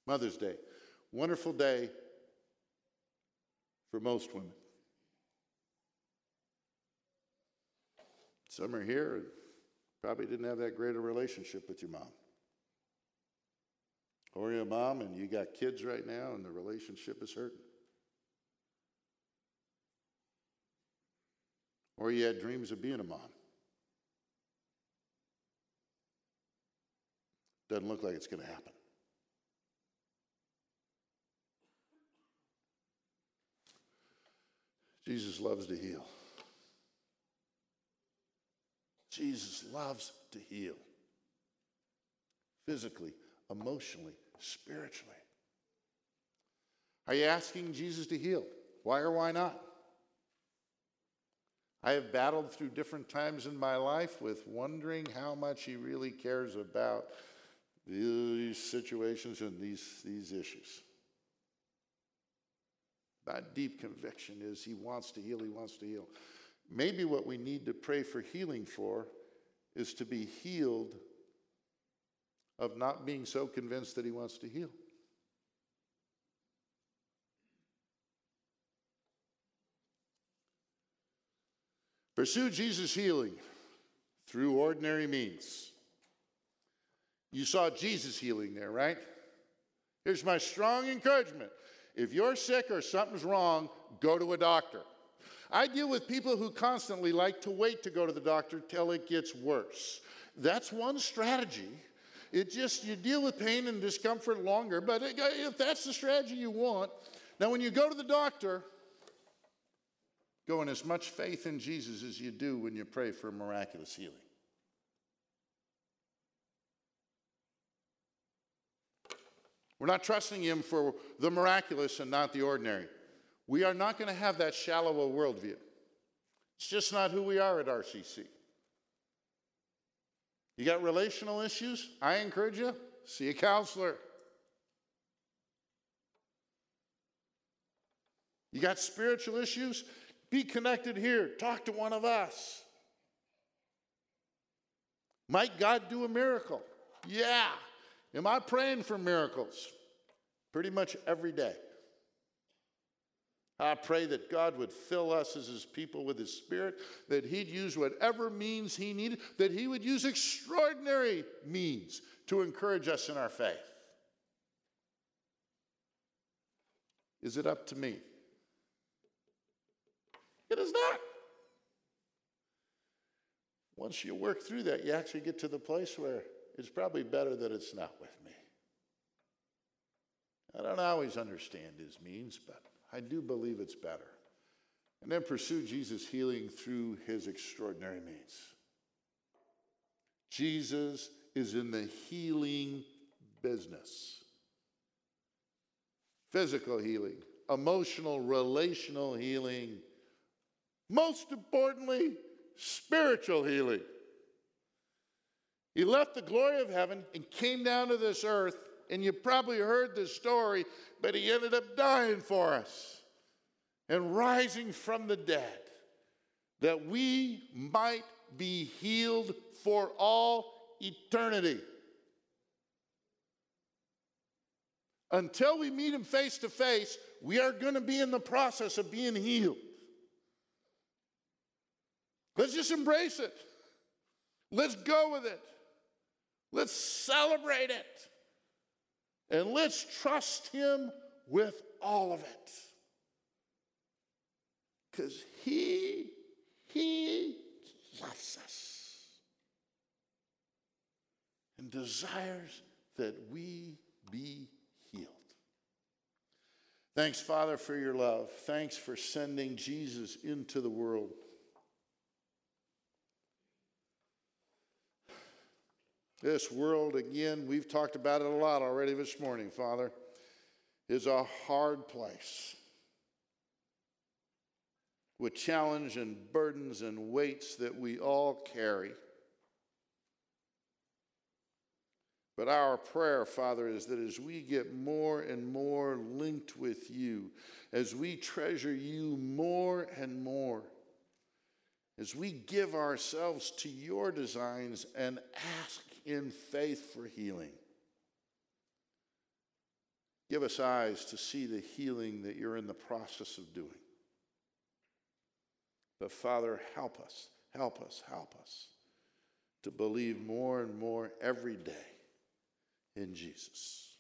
Mother's 0.07 0.37
Day. 0.37 0.55
Wonderful 1.11 1.53
day 1.53 1.91
for 3.93 4.01
most 4.01 4.35
women. 4.35 4.51
Some 8.49 8.75
are 8.75 8.83
here 8.83 9.23
probably 10.03 10.27
didn't 10.27 10.47
have 10.47 10.59
that 10.59 10.77
great 10.77 10.97
a 10.97 11.01
relationship 11.01 11.69
with 11.69 11.81
your 11.81 11.91
mom. 11.91 12.09
Or 14.35 14.51
you're 14.51 14.63
a 14.63 14.65
mom 14.65 15.01
and 15.01 15.17
you 15.17 15.29
got 15.29 15.53
kids 15.53 15.85
right 15.85 16.05
now 16.05 16.33
and 16.35 16.45
the 16.45 16.51
relationship 16.51 17.23
is 17.23 17.33
hurting. 17.33 17.59
Or 21.99 22.11
you 22.11 22.25
had 22.25 22.41
dreams 22.41 22.73
of 22.73 22.83
being 22.83 22.99
a 22.99 23.05
mom. 23.05 23.21
Doesn't 27.69 27.87
look 27.87 28.03
like 28.03 28.15
it's 28.15 28.27
going 28.27 28.43
to 28.43 28.49
happen. 28.49 28.73
Jesus 35.07 35.41
loves 35.41 35.67
to 35.67 35.77
heal. 35.77 36.05
Jesus 39.11 39.65
loves 39.73 40.13
to 40.31 40.39
heal 40.49 40.75
physically, 42.67 43.13
emotionally, 43.51 44.15
spiritually. 44.39 45.13
Are 47.07 47.15
you 47.15 47.25
asking 47.25 47.75
Jesus 47.75 48.07
to 48.07 48.17
heal? 48.17 48.45
Why 48.85 49.01
or 49.01 49.11
why 49.11 49.33
not? 49.33 49.61
I 51.85 51.93
have 51.93 52.13
battled 52.13 52.53
through 52.53 52.69
different 52.69 53.09
times 53.09 53.47
in 53.47 53.57
my 53.57 53.77
life 53.77 54.23
with 54.23 54.47
wondering 54.47 55.07
how 55.15 55.35
much 55.35 55.65
he 55.65 55.75
really 55.75 56.13
cares 56.13 56.55
about 56.55 57.07
these 57.87 58.57
situations 58.57 59.41
and 59.41 59.61
these, 59.61 60.01
these 60.05 60.31
issues. 60.31 60.83
My 63.27 63.41
deep 63.55 63.81
conviction 63.81 64.37
is 64.43 64.63
he 64.63 64.75
wants 64.75 65.11
to 65.13 65.21
heal, 65.21 65.39
he 65.39 65.51
wants 65.51 65.77
to 65.79 65.87
heal. 65.87 66.07
Maybe 66.71 67.05
what 67.05 67.27
we 67.27 67.37
need 67.39 67.67
to 67.67 67.75
pray 67.75 68.03
for 68.03 68.21
healing 68.21 68.65
for 68.65 69.07
is 69.77 69.95
to 69.95 70.05
be 70.05 70.25
healed 70.25 70.95
of 72.59 72.77
not 72.77 73.07
being 73.07 73.25
so 73.25 73.47
convinced 73.47 73.97
that 73.97 74.05
he 74.05 74.11
wants 74.11 74.39
to 74.39 74.49
heal. 74.49 74.69
Pursue 82.15 82.51
Jesus' 82.51 82.95
healing 82.95 83.33
through 84.27 84.57
ordinary 84.57 85.07
means. 85.07 85.73
You 87.31 87.45
saw 87.45 87.71
Jesus 87.71 88.19
healing 88.19 88.55
there, 88.55 88.71
right? 88.71 88.99
Here's 90.05 90.25
my 90.25 90.39
strong 90.39 90.89
encouragement 90.89 91.51
if 91.95 92.13
you're 92.13 92.37
sick 92.37 92.67
or 92.71 92.81
something's 92.81 93.25
wrong, 93.25 93.69
go 94.01 94.19
to 94.19 94.33
a 94.33 94.37
doctor. 94.37 94.81
I 95.51 95.67
deal 95.67 95.89
with 95.89 96.09
people 96.09 96.37
who 96.37 96.51
constantly 96.51 97.13
like 97.13 97.41
to 97.43 97.51
wait 97.51 97.83
to 97.83 97.91
go 97.91 98.07
to 98.07 98.13
the 98.13 98.21
doctor 98.21 98.61
till 98.61 98.91
it 98.91 99.07
gets 99.07 99.35
worse. 99.35 100.01
That's 100.39 100.73
one 100.73 100.99
strategy. 100.99 101.69
It 102.33 102.51
just, 102.51 102.85
you 102.85 102.97
deal 102.97 103.23
with 103.23 103.39
pain 103.39 103.69
and 103.69 103.81
discomfort 103.81 104.43
longer, 104.43 104.81
but 104.81 105.03
if 105.05 105.59
that's 105.59 105.85
the 105.85 105.93
strategy 105.93 106.35
you 106.35 106.51
want, 106.51 106.91
now 107.39 107.51
when 107.51 107.61
you 107.61 107.71
go 107.71 107.91
to 107.91 107.95
the 107.95 108.05
doctor, 108.05 108.63
go 110.49 110.63
in 110.63 110.71
as 110.71 110.87
much 110.87 111.11
faith 111.11 111.47
in 111.47 111.59
Jesus 111.59 112.03
as 112.03 112.19
you 112.19 112.31
do 112.31 112.57
when 112.57 112.75
you 112.75 112.87
pray 112.87 113.11
for 113.11 113.29
a 113.29 113.33
miraculous 113.33 113.95
healing. 113.95 114.15
We're 119.83 119.89
not 119.89 120.05
trusting 120.05 120.41
Him 120.41 120.63
for 120.63 120.95
the 121.19 121.29
miraculous 121.29 121.99
and 121.99 122.09
not 122.09 122.33
the 122.33 122.43
ordinary. 122.43 122.87
We 123.49 123.65
are 123.65 123.75
not 123.75 123.99
going 123.99 124.07
to 124.07 124.15
have 124.15 124.39
that 124.39 124.55
shallow 124.55 124.93
a 124.93 125.13
worldview. 125.13 125.57
It's 126.57 126.69
just 126.69 126.93
not 126.93 127.11
who 127.11 127.21
we 127.21 127.41
are 127.41 127.59
at 127.59 127.67
RCC. 127.67 128.21
You 130.57 130.65
got 130.65 130.85
relational 130.85 131.41
issues? 131.41 131.97
I 132.01 132.19
encourage 132.19 132.61
you, 132.61 132.77
see 133.07 133.29
a 133.31 133.35
counselor. 133.35 133.97
You 138.53 138.61
got 138.61 138.79
spiritual 138.79 139.35
issues? 139.35 139.83
Be 140.31 140.45
connected 140.45 140.97
here. 140.97 141.31
Talk 141.41 141.65
to 141.65 141.73
one 141.73 141.93
of 141.93 142.05
us. 142.05 142.63
Might 145.29 145.59
God 145.59 145.83
do 145.91 146.05
a 146.05 146.09
miracle? 146.09 146.63
Yeah. 147.09 147.49
Am 148.15 148.27
I 148.27 148.39
praying 148.39 148.83
for 148.83 148.99
miracles? 148.99 149.69
Pretty 150.53 150.71
much 150.71 150.97
every 151.07 151.33
day. 151.33 151.55
I 153.59 153.75
pray 153.75 154.07
that 154.07 154.31
God 154.31 154.59
would 154.59 154.73
fill 154.73 155.13
us 155.13 155.37
as 155.37 155.47
His 155.47 155.65
people 155.65 156.05
with 156.05 156.19
His 156.19 156.33
Spirit, 156.33 156.75
that 157.09 157.25
He'd 157.25 157.49
use 157.49 157.79
whatever 157.79 158.29
means 158.29 158.75
He 158.75 158.93
needed, 158.93 159.21
that 159.39 159.53
He 159.53 159.69
would 159.69 159.85
use 159.85 160.05
extraordinary 160.05 161.25
means 161.47 162.03
to 162.27 162.43
encourage 162.43 162.89
us 162.89 163.09
in 163.09 163.17
our 163.17 163.29
faith. 163.29 163.55
Is 167.23 167.37
it 167.37 167.47
up 167.47 167.67
to 167.69 167.77
me? 167.77 167.99
It 170.51 170.59
is 170.59 170.73
not. 170.73 171.01
Once 173.77 174.05
you 174.05 174.15
work 174.15 174.43
through 174.43 174.65
that, 174.65 174.85
you 174.85 174.93
actually 174.93 175.21
get 175.21 175.39
to 175.39 175.49
the 175.49 175.59
place 175.59 175.99
where 175.99 176.23
it's 176.59 176.69
probably 176.69 177.03
better 177.03 177.37
that 177.37 177.53
it's 177.53 177.75
not 177.75 177.93
with 178.01 178.11
me. 178.25 178.33
I 180.59 180.63
don't 180.63 180.81
always 180.81 181.17
understand 181.17 181.79
his 181.79 181.99
means, 182.05 182.39
but 182.45 182.63
I 182.93 183.01
do 183.01 183.23
believe 183.23 183.59
it's 183.61 183.75
better. 183.75 184.09
And 185.03 185.11
then 185.11 185.23
pursue 185.23 185.65
Jesus' 185.65 186.07
healing 186.07 186.49
through 186.49 186.99
his 187.07 187.27
extraordinary 187.27 188.01
means. 188.01 188.39
Jesus 190.31 191.11
is 191.35 191.55
in 191.55 191.71
the 191.71 191.89
healing 192.09 192.85
business 193.43 194.23
physical 196.33 196.79
healing, 196.79 197.17
emotional, 197.51 198.19
relational 198.21 199.15
healing, 199.15 199.77
most 200.89 201.31
importantly, 201.31 202.15
spiritual 202.57 203.45
healing. 203.45 203.83
He 205.75 205.85
left 205.85 206.15
the 206.15 206.23
glory 206.23 206.61
of 206.61 206.71
heaven 206.71 207.05
and 207.15 207.31
came 207.31 207.65
down 207.65 207.89
to 207.89 207.97
this 207.97 208.25
earth 208.25 208.57
and 208.91 209.03
you 209.03 209.13
probably 209.13 209.59
heard 209.59 209.97
this 209.97 210.15
story, 210.15 210.67
but 211.01 211.15
he 211.15 211.33
ended 211.33 211.55
up 211.55 211.77
dying 211.77 212.21
for 212.21 212.53
us 212.53 213.03
and 213.89 214.15
rising 214.15 214.71
from 214.71 215.07
the 215.07 215.17
dead 215.17 215.59
that 216.61 216.87
we 216.87 217.49
might 217.55 218.05
be 218.37 218.65
healed 218.65 219.35
for 219.65 219.93
all 219.99 220.53
eternity. 220.81 221.59
Until 225.11 225.59
we 225.59 225.71
meet 225.71 225.95
him 225.95 226.05
face 226.05 226.39
to 226.39 226.49
face, 226.49 226.97
we 227.23 227.41
are 227.41 227.53
going 227.53 227.75
to 227.75 227.81
be 227.81 228.01
in 228.01 228.11
the 228.11 228.21
process 228.21 228.79
of 228.79 228.91
being 228.91 229.15
healed. 229.15 229.57
Let's 232.37 232.55
just 232.55 232.71
embrace 232.71 233.21
it. 233.21 233.35
Let's 234.51 234.75
go 234.75 235.13
with 235.13 235.27
it. 235.27 235.41
Let's 236.53 236.73
celebrate 236.73 237.71
it. 237.71 238.09
And 239.31 239.51
let's 239.53 239.87
trust 240.01 240.49
Him 240.49 240.93
with 241.27 241.63
all 241.81 242.13
of 242.13 242.21
it. 242.21 242.51
Because 244.91 245.25
He, 245.43 246.11
He 246.67 247.37
loves 248.01 248.39
us 248.45 248.83
and 251.59 251.71
desires 251.71 252.63
that 252.99 253.15
we 253.31 253.79
be 254.11 254.49
healed. 254.91 255.07
Thanks, 256.95 257.21
Father, 257.21 257.57
for 257.57 257.77
your 257.77 257.95
love. 257.95 258.31
Thanks 258.31 258.77
for 258.77 258.97
sending 258.97 259.57
Jesus 259.57 260.19
into 260.25 260.61
the 260.61 260.69
world. 260.69 261.13
This 266.23 266.53
world, 266.53 266.95
again, 266.95 267.49
we've 267.49 267.69
talked 267.69 267.97
about 267.97 268.21
it 268.21 268.29
a 268.29 268.31
lot 268.31 268.63
already 268.63 268.95
this 268.95 269.19
morning, 269.19 269.51
Father, 269.51 269.91
is 270.89 271.07
a 271.07 271.25
hard 271.25 271.89
place 271.89 272.55
with 275.19 275.35
challenge 275.35 275.97
and 275.97 276.17
burdens 276.33 276.83
and 276.83 277.11
weights 277.11 277.57
that 277.57 277.77
we 277.77 277.99
all 277.99 278.47
carry. 278.55 278.93
But 282.37 282.47
our 282.47 282.77
prayer, 282.77 283.25
Father, 283.27 283.67
is 283.67 283.87
that 283.87 283.99
as 283.99 284.21
we 284.21 284.43
get 284.43 284.75
more 284.75 285.23
and 285.23 285.45
more 285.45 285.97
linked 285.97 286.57
with 286.57 286.89
you, 286.89 287.33
as 287.73 287.97
we 287.97 288.15
treasure 288.15 288.75
you 288.75 289.17
more 289.17 289.89
and 289.97 290.23
more, 290.23 290.63
as 291.99 292.15
we 292.15 292.31
give 292.33 292.77
ourselves 292.77 293.51
to 293.59 293.69
your 293.69 294.13
designs 294.13 294.87
and 294.97 295.19
ask 295.65 295.83
in 296.05 296.31
faith 296.31 296.95
for 296.95 297.07
healing. 297.07 297.51
Give 300.31 300.43
us 300.43 300.61
eyes 300.61 301.05
to 301.07 301.19
see 301.19 301.47
the 301.47 301.61
healing 301.61 302.23
that 302.23 302.37
you're 302.37 302.57
in 302.57 302.67
the 302.67 302.75
process 302.75 303.39
of 303.39 303.53
doing. 303.55 303.69
But 306.01 306.11
Father, 306.11 306.61
help 306.75 306.99
us, 307.01 307.29
help 307.55 307.81
us, 307.83 308.03
help 308.09 308.35
us 308.41 308.69
to 309.63 309.71
believe 309.71 310.25
more 310.25 310.63
and 310.63 310.79
more 310.79 311.13
every 311.21 311.57
day 311.57 311.73
in 312.97 313.15
Jesus. 313.15 313.92